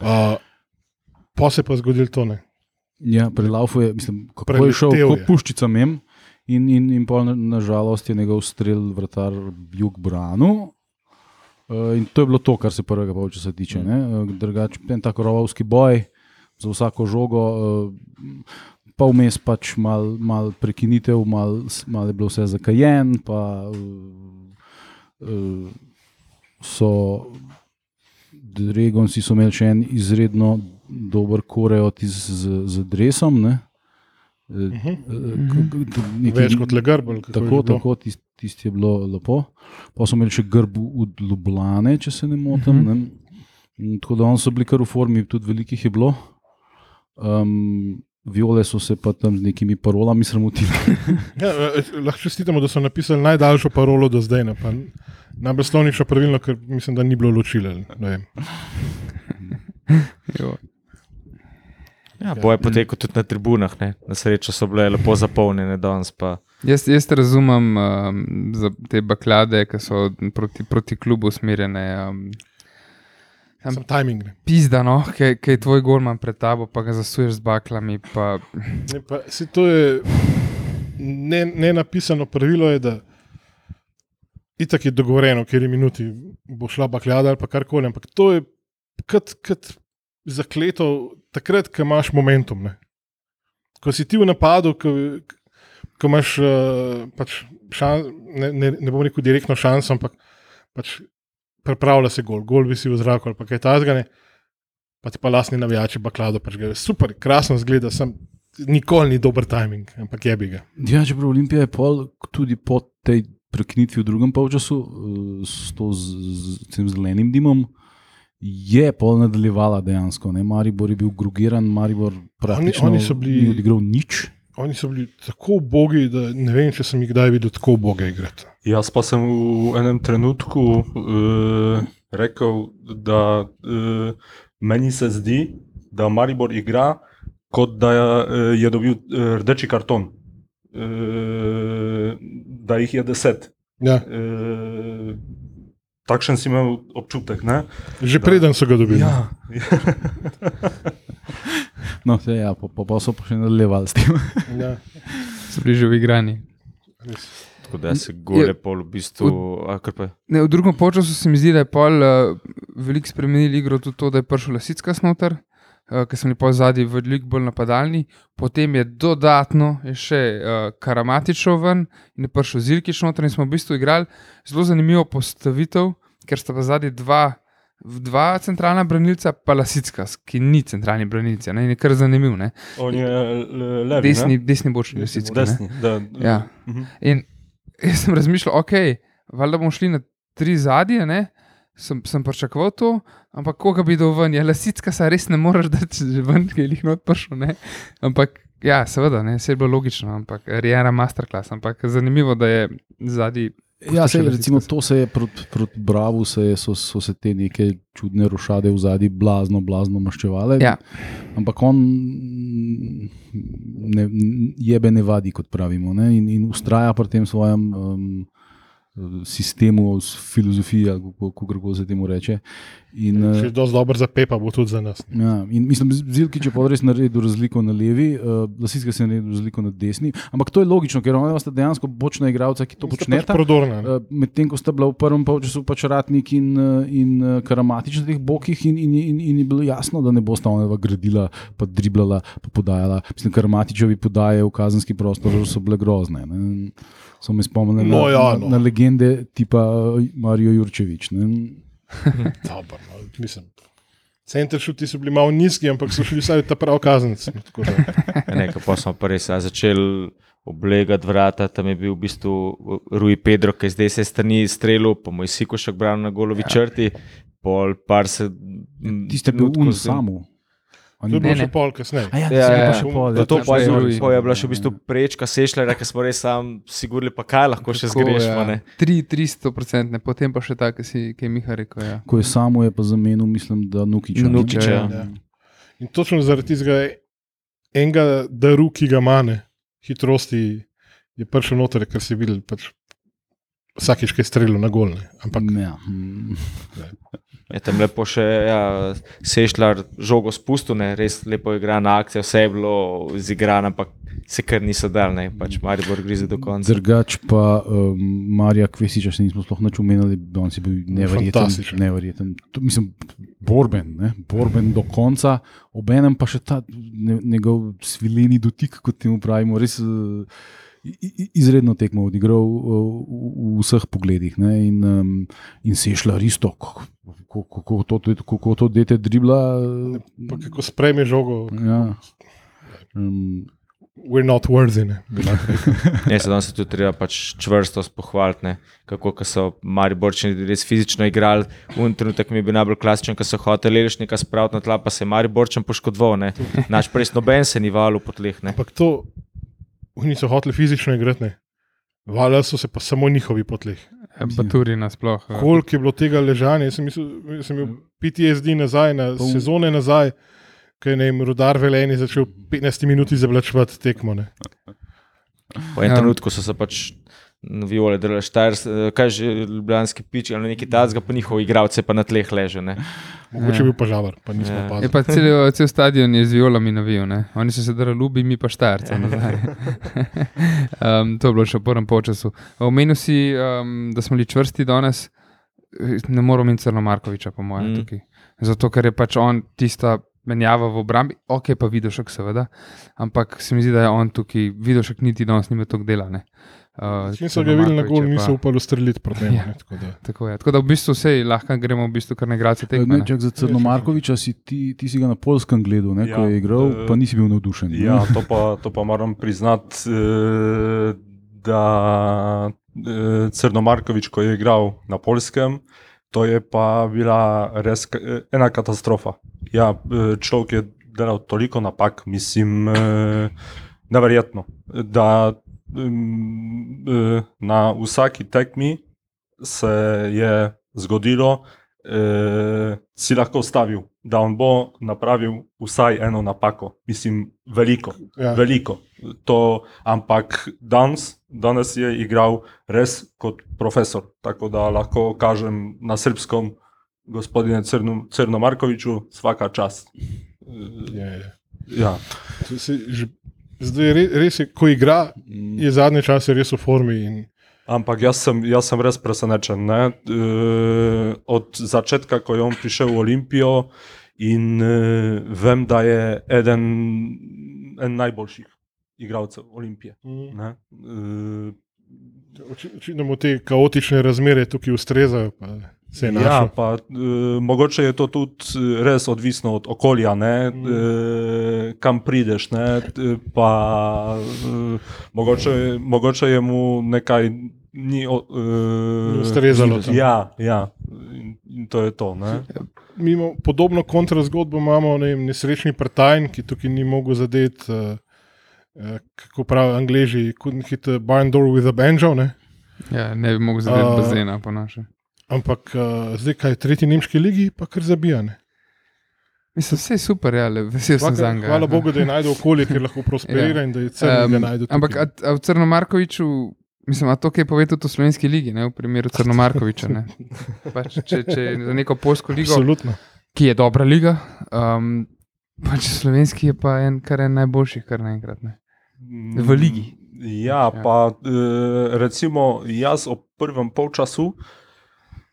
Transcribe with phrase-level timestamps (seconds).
[0.00, 0.34] Uh,
[1.34, 2.24] pa se pa zgodil to.
[2.24, 2.42] Ne.
[2.98, 5.26] Ja, prelaufu je, mislim, kako je šel, Preletel je.
[5.26, 6.00] puščica mem.
[6.50, 7.60] In, in, in pol na, na
[8.08, 9.32] je njegov strel vratar
[9.72, 10.72] jug branu.
[11.72, 13.80] Uh, in to je bilo to, kar se prvega polčasa tiče.
[13.80, 14.36] Mm.
[14.38, 16.04] Drugač, en tak rovovski boj
[16.60, 18.52] za vsako žogo, uh,
[18.96, 23.72] pa vmes pač mal, mal prekinitev, mal, mal je bilo vse zakajen, pa
[26.62, 26.90] so
[28.32, 30.56] Dragonci so imeli še en izredno
[30.88, 33.40] dober koreot z, z, z dresom.
[33.40, 33.56] Ne?
[34.48, 36.34] Uh -huh.
[36.34, 37.22] Več kot le grbel.
[37.22, 39.44] Tako, tako tisti tist je bilo lepo.
[39.94, 42.80] Pa so imeli še grb od Ljubljane, če se ne motim.
[42.80, 42.86] Uh -huh.
[42.88, 42.94] ne?
[43.78, 46.14] Mm, Tako da so bili kar v formi, tudi velikih je bilo.
[47.16, 50.70] Um, viole so se pa tam z nekimi parolami sramotili.
[51.42, 54.44] Ja, eh, lahko čestitamo, da so napisali najdaljšo parolo do zdaj.
[54.44, 54.72] Ne, pa
[55.40, 57.84] najbolj slovnično pravilno, ker mislim, da ni bilo ločile.
[62.22, 63.94] Ja, boj je potekel tudi na tribunah, ne.
[64.08, 69.64] na srečo so bile lepo zapolnjene, danes pa Jaz, jaz razumem um, za te baklade,
[69.66, 71.82] ki so proti, proti klubu usmerjene.
[72.08, 72.30] Um,
[73.62, 74.22] Tam- Sam timing.
[74.24, 74.34] Ne.
[74.44, 77.98] pizda, no, ki je tvoj golman pred tabo, pa ga zasuješ z baklami.
[78.14, 78.38] Pa,
[78.92, 80.00] Ne, pa, se, to je
[80.98, 83.00] ne, ne napisano pravilo, je, da
[84.58, 86.10] itak je dogovorjeno, je minuti
[86.48, 87.86] bo šla bakljada ali pa karkoli.
[87.86, 88.42] Ampak to je
[89.10, 89.34] kot,
[90.24, 90.86] kot zakleto
[91.32, 92.62] takrat, ko imaš momentum.
[92.62, 92.76] Ne.
[93.82, 95.18] Ko si ti v napadu, ko,
[95.98, 100.14] ko imaš uh, pač šan, ne, ne, ne bom rekel direktno šanso, ampak
[100.74, 101.00] pač
[101.64, 104.04] pripravlja se gol, gol bi si v zraku ali kaj takega.
[105.02, 108.14] Pa ti pa lasni navijači baklado, pač ga super, krasno zgleda, sem
[108.68, 110.62] nikoli ni dober timing, ampak je bi ga.
[110.76, 115.90] Ja, čeprav Olimpija je pol tudi po tej prekinitvi v drugem polčasu eh, s, to
[115.90, 116.04] z,
[116.38, 117.66] z tem zelenim dimom.
[118.42, 120.32] Je pol nadaljevala dejansko.
[120.32, 120.42] Ne?
[120.42, 124.26] Maribor je bil grugiran, Maribor praktično oni so bili- ni odigral nič.
[124.56, 128.08] Oni so bili tako ubogi, da ne vem, če sem jih kdaj videl tako uboge
[128.08, 128.44] igrati.
[128.64, 131.80] Jaz pa sem v enem trenutku uh,
[132.12, 132.66] rekel,
[132.98, 134.12] da uh,
[134.60, 135.38] meni se zdi,
[135.90, 136.98] da Maribor igra,
[137.48, 138.94] kot da je, uh, je dobil
[139.38, 140.10] rdeči karton.
[140.74, 142.12] Uh,
[142.60, 143.50] da jih je deset.
[143.80, 145.16] Ja, Uh,
[146.06, 147.42] takšen si imel občutek.
[147.42, 147.62] Ne?
[148.02, 149.00] že preden so ga dobili.
[149.00, 149.30] Ja,
[152.04, 154.10] No, se, ja, pa, pa, pa so pa še nadaljevali s tem.
[154.58, 154.74] Ja,
[155.52, 156.34] so bili že v igranju.
[157.62, 159.30] Tako da se gole pol v bistvu.
[159.70, 162.36] a, kar pa- Ne, v drugem času se mi zdi, da je pol uh,
[162.74, 165.38] veliko spremenil igro tudi to, da je prišel Lasicka snoter,
[165.92, 168.06] uh, ker so bili pol zadnji veliko bolj napadalni.
[168.34, 171.84] Potem je dodatno je še uh, Karamatičov ven
[172.16, 174.08] in je prišel Zilkič noter in smo v bistvu igrali
[174.48, 175.92] zelo zanimivo postavitev,
[176.26, 177.34] ker sta pa zadnji dva.
[177.82, 182.36] Dva centralna branilca, pa Lasicka, ki ni centralni branilec, ne, in je kar zanimiv.
[182.38, 182.52] Ne.
[182.78, 184.02] on je le- levi.
[184.06, 184.44] Desni, ne?
[184.46, 185.34] desni bočni Lasicka.
[185.34, 185.40] ne.
[185.42, 186.36] Desni, da, Ja.
[186.68, 186.84] Mhm.
[187.02, 187.24] In
[187.82, 188.70] jaz sem razmišljal, ok,
[189.34, 190.00] valjda bomo šli na
[190.34, 191.20] tri zadnje, ne?
[191.72, 192.88] Sem, sem pričakoval to,
[193.32, 196.60] ampak koga bi dal ven, je lasicka, se res ne moreš dati že ven, ki
[196.60, 197.38] je jih not prišel.
[197.40, 197.54] Ne?
[198.04, 202.68] Ampak ja, seveda, ne, vse je bilo logično, ampak Rijana masterclass, ampak zanimivo, da je
[203.00, 203.50] zadnji.
[203.82, 207.14] Ja, se, Poslušaj, recimo, to se je proti prot Bravu, se je, so, so se
[207.14, 210.60] te neke čudne rošade v zadnji blazno, blazno maščevale.
[210.62, 210.76] Ja.
[211.36, 211.80] Ampak on
[213.96, 214.06] ne,
[214.56, 216.12] jebe ne vadi, kot pravimo, ne?
[216.16, 218.06] in, in ustraja pri tem svojem um,
[219.24, 220.00] sistemu, ali
[221.20, 222.38] kako- kako se temu reče.
[222.92, 225.00] In, Če uh, je dosti dober za pepa, bo tudi za nas.
[225.08, 229.06] Ja, in mislim, Zilki, če pa res naredil razliko na levi, uh, Lasiska se je
[229.06, 230.12] naredil razliko na desni.
[230.28, 233.08] Ampak to je logično, ker ona sta dejansko bočna igralca, ki to Sta pač.
[233.80, 236.52] Uh, Medtem ko sta bila v prvem polčasu pač Ratnik in,
[236.84, 240.52] in Karamatič na teh bokih, in, in, in, in je bilo jasno, da ne bosta
[240.52, 243.00] ona gradila, pa driblala, pa podajala.
[243.16, 246.28] Mislim, Karamatičevi podaje v kazenski prostor so bile grozne.
[246.28, 246.76] Ne?
[247.22, 248.48] So me spomnili No, na, ja, na, no.
[248.48, 251.10] na legende tipa uh, Marijo Jurčevič.
[251.10, 251.26] Ne?
[252.48, 253.44] Dober, no, mislim.
[254.24, 257.26] Center šuti so bili malo nizki, ampak so šli vsaj ta prav kazenc.
[257.28, 260.10] no, tako da- Ne, pa smo pa res začeli
[260.44, 262.32] oblegati vrata, tam je bil v bistvu
[262.92, 266.48] Rui Pedro, ki je zdaj se strani streljal, pa moj Sikošek bral na golovi ja.
[266.48, 266.90] črti,
[267.40, 268.24] pol par se.
[268.24, 269.86] m, Tiste je bil un z-
[271.02, 271.10] samo.
[271.10, 271.40] To je Ne, bilo ne.
[271.40, 272.06] še pol kasneje.
[272.12, 273.66] Ja, Ja, ja, ja, še pol, To, ja, to to pa je
[273.98, 277.48] pa je bila še v bistvu prečka sešlera, ki smo res sam sigurili, pa kaj
[277.50, 278.38] lahko še Tako, zgrešimo.
[278.38, 278.56] ja, ne.
[278.76, 281.82] Tri, 300 procentne, potem pa še ta, ki, si, ki je Miha rekel.
[281.82, 281.96] Ja.
[282.04, 284.22] Ko je samo, je pa zamenil, mislim, da Nukiča.
[284.22, 284.30] ne?
[284.30, 284.84] Nukića, ja.
[284.88, 285.04] Ja.
[285.78, 286.94] In točno zaradi tega
[287.72, 289.42] enega daru, ki ga mane,
[289.82, 290.62] hitrosti,
[291.14, 292.70] je prišel noter, ker si videl, pač
[293.80, 295.08] vsakiš kaj strelil na golne.
[295.24, 295.76] Ampak Ja.
[295.88, 296.36] mm.
[297.52, 298.60] Je tam lepo še ja,
[299.20, 302.76] sešljar žogo spustil, ne, res lepo igrana akcija, vse je bilo
[303.18, 303.90] izigrano, ampak
[304.26, 306.72] se kar niso dal, ne, pač Maribor grize do konca.
[306.72, 308.00] Drugač pa um,
[308.38, 311.76] Marija Kvesiča se nismo sploh nič omenili, da on si bil neverjeten.
[311.82, 312.32] Neverjeten.
[312.54, 312.88] To, mislim,
[313.44, 314.14] borben, ne?
[314.32, 315.36] borben do konca,
[315.76, 320.24] obenem pa še ta ne, njegov svileni dotik, kot temu pravimo, res uh,
[321.34, 322.62] izredno tekmo odigral uh,
[323.06, 324.38] v, vseh pogledih.
[324.38, 324.66] Ne?
[324.66, 325.12] In, um,
[325.62, 326.86] in se je šla risto, kako
[327.32, 329.60] kako to, kako to dete dribla.
[330.28, 331.94] pa kako sprejme žogo, Ja.
[332.94, 333.46] Um,
[333.96, 334.84] we're not worthy.
[334.84, 335.02] Ne.
[336.06, 338.56] Ne, se danes se tudi treba pač čvrsto pohvaliti, ne,
[338.88, 341.46] kako ko so Mariborčani res fizično igrali.
[341.76, 344.90] Un trenutek mi je bil najbolj klasičen, ko so hoteli Lešnika spraviti na tla, pa
[344.90, 346.18] se je Mariborčan poškodoval.
[346.18, 346.32] ne.
[346.68, 348.42] Naš prej noben se ni valil po tleh.
[348.42, 348.52] ne.
[348.52, 349.04] Ampak to,
[349.94, 351.38] oni so hoteli fizično igrati, ne.
[352.06, 353.78] Valjali so se pa samo njihovi potleh.
[354.36, 355.22] Baturi nasploh.
[355.28, 355.38] ja.
[355.38, 357.06] Koliko je bilo tega ležanja, jaz sem, mislil,
[357.36, 360.10] jaz sem imel PTSD nazaj, na v- sezone nazaj,
[360.78, 364.14] ko je vem, rudar veleni začel 15 minut zavlačevati tekmo.
[364.14, 364.32] Ne.
[365.74, 365.96] Po enem Ja.
[365.96, 366.92] trenutku so se pač
[367.42, 371.82] viole delali štajers, eh, kaj že ljubljanski pič ali neki tacga, pa njihov igralec je
[371.82, 372.62] pa na tleh leže.
[372.62, 372.76] Ne?
[373.32, 374.78] Mogoče je bil pa žavar, pa nismo Ja.
[374.82, 377.24] Je pa cel, cel stadion je z violami navijal, ne?
[377.34, 379.34] oni so se drali ljubi, mi pa štajrce nazaj.
[381.02, 382.32] um, to je bilo še v prvem polčasu.
[382.62, 385.08] Omenil si, um, da smo bili čvrsti danes,
[386.08, 387.76] ne moramo in Crno Markoviča, po mojem, Mm.
[387.76, 388.00] tukaj.
[388.42, 392.46] Zato, ker je pač on tista menjava v obrambi, ok, pa Vidošek, seveda,
[392.96, 396.08] ampak se mi zdi, da je on tukaj, Vidošek niti danes nima toliko dela.
[396.10, 396.24] Ne?
[396.74, 399.24] Uh, Čim so Crno ga videli na Markovič gol, je niso pa- upali ustreliti proti
[399.24, 399.36] njemu.
[399.36, 399.46] Ja.
[399.46, 400.38] ne, tako da- Tako, je.
[400.38, 402.86] tako da v bistvu vse lahko gremo v bistvu kar na igralce tekme.
[402.86, 403.06] Ne, ne.
[403.06, 406.28] čak, za Crnomarkoviča si ti, ti si ga na polskem gledal, ne, ja, ko Ja,
[406.28, 407.68] je igral, eh, pa nisi bil navdušen.
[407.68, 407.76] ne?
[407.78, 410.94] Ja, to pa, to pa moram priznati, eh,
[411.42, 411.62] da
[412.48, 415.60] eh, Crnomarkovič, ko je igral na polskem,
[416.08, 417.20] to je pa bila
[417.54, 419.12] res eh, ena katastrofa.
[419.50, 423.28] Ja, eh, človek je delal toliko napak, mislim, eh,
[423.86, 424.44] neverjetno.
[424.66, 425.32] Da
[427.40, 428.78] na vsaki tekmi
[429.42, 429.66] se
[430.12, 431.44] je zgodilo,
[431.84, 438.34] eh, si lahko stavil, da on bo napravil vsaj eno napako, mislim, veliko, Ja.
[438.34, 438.78] veliko.
[439.24, 446.54] To, ampak danes, danes je igral res kot profesor, tako da lahko kažem na srpskom,
[447.04, 449.88] gospodine Crno, Crnomarkoviču, vsaka čast.
[449.96, 450.52] Eh,
[450.92, 451.32] Je, je.
[451.80, 451.96] Ja.
[452.46, 453.08] Se že-
[453.62, 455.12] Zdaj je re- res, je, ko igra,
[455.56, 456.96] je zadnje čase res v formi.
[457.00, 457.14] In,
[457.66, 459.62] Ampak jaz sem, jaz sem res presenečen.
[459.62, 459.80] Ne?
[460.04, 460.20] E,
[461.26, 463.52] od začetka, ko je on prišel v Olimpijo,
[464.18, 464.72] in e,
[465.32, 466.62] vem, da je eden,
[467.78, 468.46] en najboljših
[468.98, 469.94] igralcev Olimpije.
[470.34, 470.56] Ne?
[470.72, 471.52] E,
[472.50, 475.30] Oči- Očitno mu te kaotične razmere tukaj ustrezajo.
[475.30, 475.46] pa
[476.22, 476.94] ja, pa, e,
[477.40, 480.50] mogoče je to tudi e, res odvisno od okolja, ne?
[480.50, 480.66] Mm.
[480.66, 482.50] e, kam prideš.
[482.50, 482.80] Ne?
[482.82, 484.78] T- Pa, e,
[485.12, 487.30] mogoče, mogoče je mu nekaj
[487.72, 489.80] ni, o- e, ustrezalo.
[489.90, 490.70] Ja, ja.
[491.12, 492.14] In, in to je to.
[492.14, 492.40] Ne?
[492.96, 497.96] Mi imamo podobno kontrazgodbo, imamo ne vem, nesrečni partajn, ki tukaj ni mogel zadeti, uh,
[498.74, 502.14] uh, kako pravijo angliži, couldn't hit a barn door with a banjo.
[502.14, 502.30] Ne?
[502.90, 504.86] Ja, ne bi mogel zadeti uh, bazena, po našem.
[505.32, 505.82] Ampak uh,
[506.16, 508.38] zdaj, kaj je tretji nemški ligi, pa kar zabijane.
[509.54, 511.46] Mislim, vse je super, ja, le, vesel sem za njega.
[511.46, 513.64] Hvala Bogu, da je najdel okolje, kjer lahko prosperira Ja.
[513.64, 514.66] in da je cel um, najdel.
[514.70, 516.26] ampak a, a v Crnomarkoviču,
[516.86, 519.88] mislim, a to, kaj pove tudi v slovenski ligi, ne, v primeru Crnomarkoviča.
[519.88, 520.06] Ne.
[520.74, 522.96] Pač, če, če za neko polsko ligo, Absolutno.
[523.36, 524.16] ki je dobra liga,
[524.52, 525.04] um,
[525.62, 528.40] pač slovenski je pa en, kar en najboljših, kar naenkrat.
[528.42, 528.56] Ne.
[529.36, 529.84] V ligi.
[530.22, 530.82] Ja, Ja.
[530.82, 531.32] pa e,
[531.98, 534.30] recimo jaz ob prvem polčasu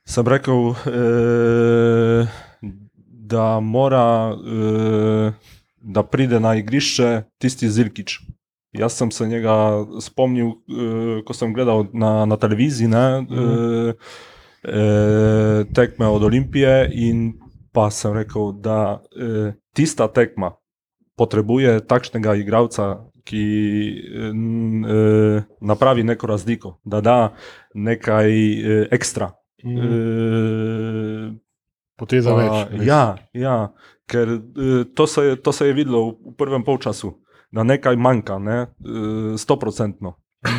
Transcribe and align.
sem 0.10 0.28
rekel, 0.28 0.74
e, 0.90 2.28
da 3.30 3.60
mora, 3.60 4.34
e, 4.34 5.34
da 5.82 6.04
pride 6.04 6.40
na 6.40 6.56
igrišče 6.58 7.24
tisti 7.38 7.70
Zilkič. 7.70 8.20
Jaz 8.74 8.98
sem 8.98 9.12
se 9.12 9.28
njega 9.28 9.86
spomnil, 10.02 10.50
e, 10.66 11.22
ko 11.26 11.34
sem 11.34 11.54
gledal 11.54 11.88
na, 11.94 12.26
na 12.26 12.38
televiziji 12.38 12.90
ne, 12.90 13.06
e, 13.22 13.46
e, 14.66 14.82
tekme 15.78 16.10
od 16.10 16.24
Olimpije 16.24 16.90
in 16.94 17.34
pa 17.74 17.90
sem 17.94 18.14
rekel, 18.18 18.52
da 18.58 19.02
e, 19.14 19.54
tista 19.78 20.10
tekma 20.10 20.56
potrebuje 21.18 21.80
takšnega 21.86 22.34
igralca, 22.42 23.06
ki 23.30 23.46
n, 24.34 24.86
e, 24.86 25.42
napravi 25.62 26.04
neko 26.04 26.28
razliko, 26.28 26.80
da 26.84 27.02
da 27.02 27.18
nekaj 27.76 28.32
e, 28.34 28.88
ekstra. 28.92 29.39
Mm. 29.64 29.78
E, 29.78 31.40
Poteza 32.00 32.32
pa, 32.32 32.38
več. 32.40 32.72
res. 32.72 32.88
ja, 32.88 33.04
ja, 33.36 33.58
ker 34.08 34.32
e, 34.38 34.40
to 34.96 35.08
se, 35.08 35.26
je, 35.26 35.36
to 35.44 35.52
se 35.52 35.68
je 35.68 35.76
videlo 35.76 36.06
v, 36.10 36.32
v 36.32 36.36
prvem 36.40 36.64
polčasu, 36.64 37.14
da 37.52 37.66
nekaj 37.68 38.00
manjka, 38.00 38.40
ne, 38.40 38.60
e, 38.64 39.38
stoprocentno. 39.38 40.16
E, 40.48 40.54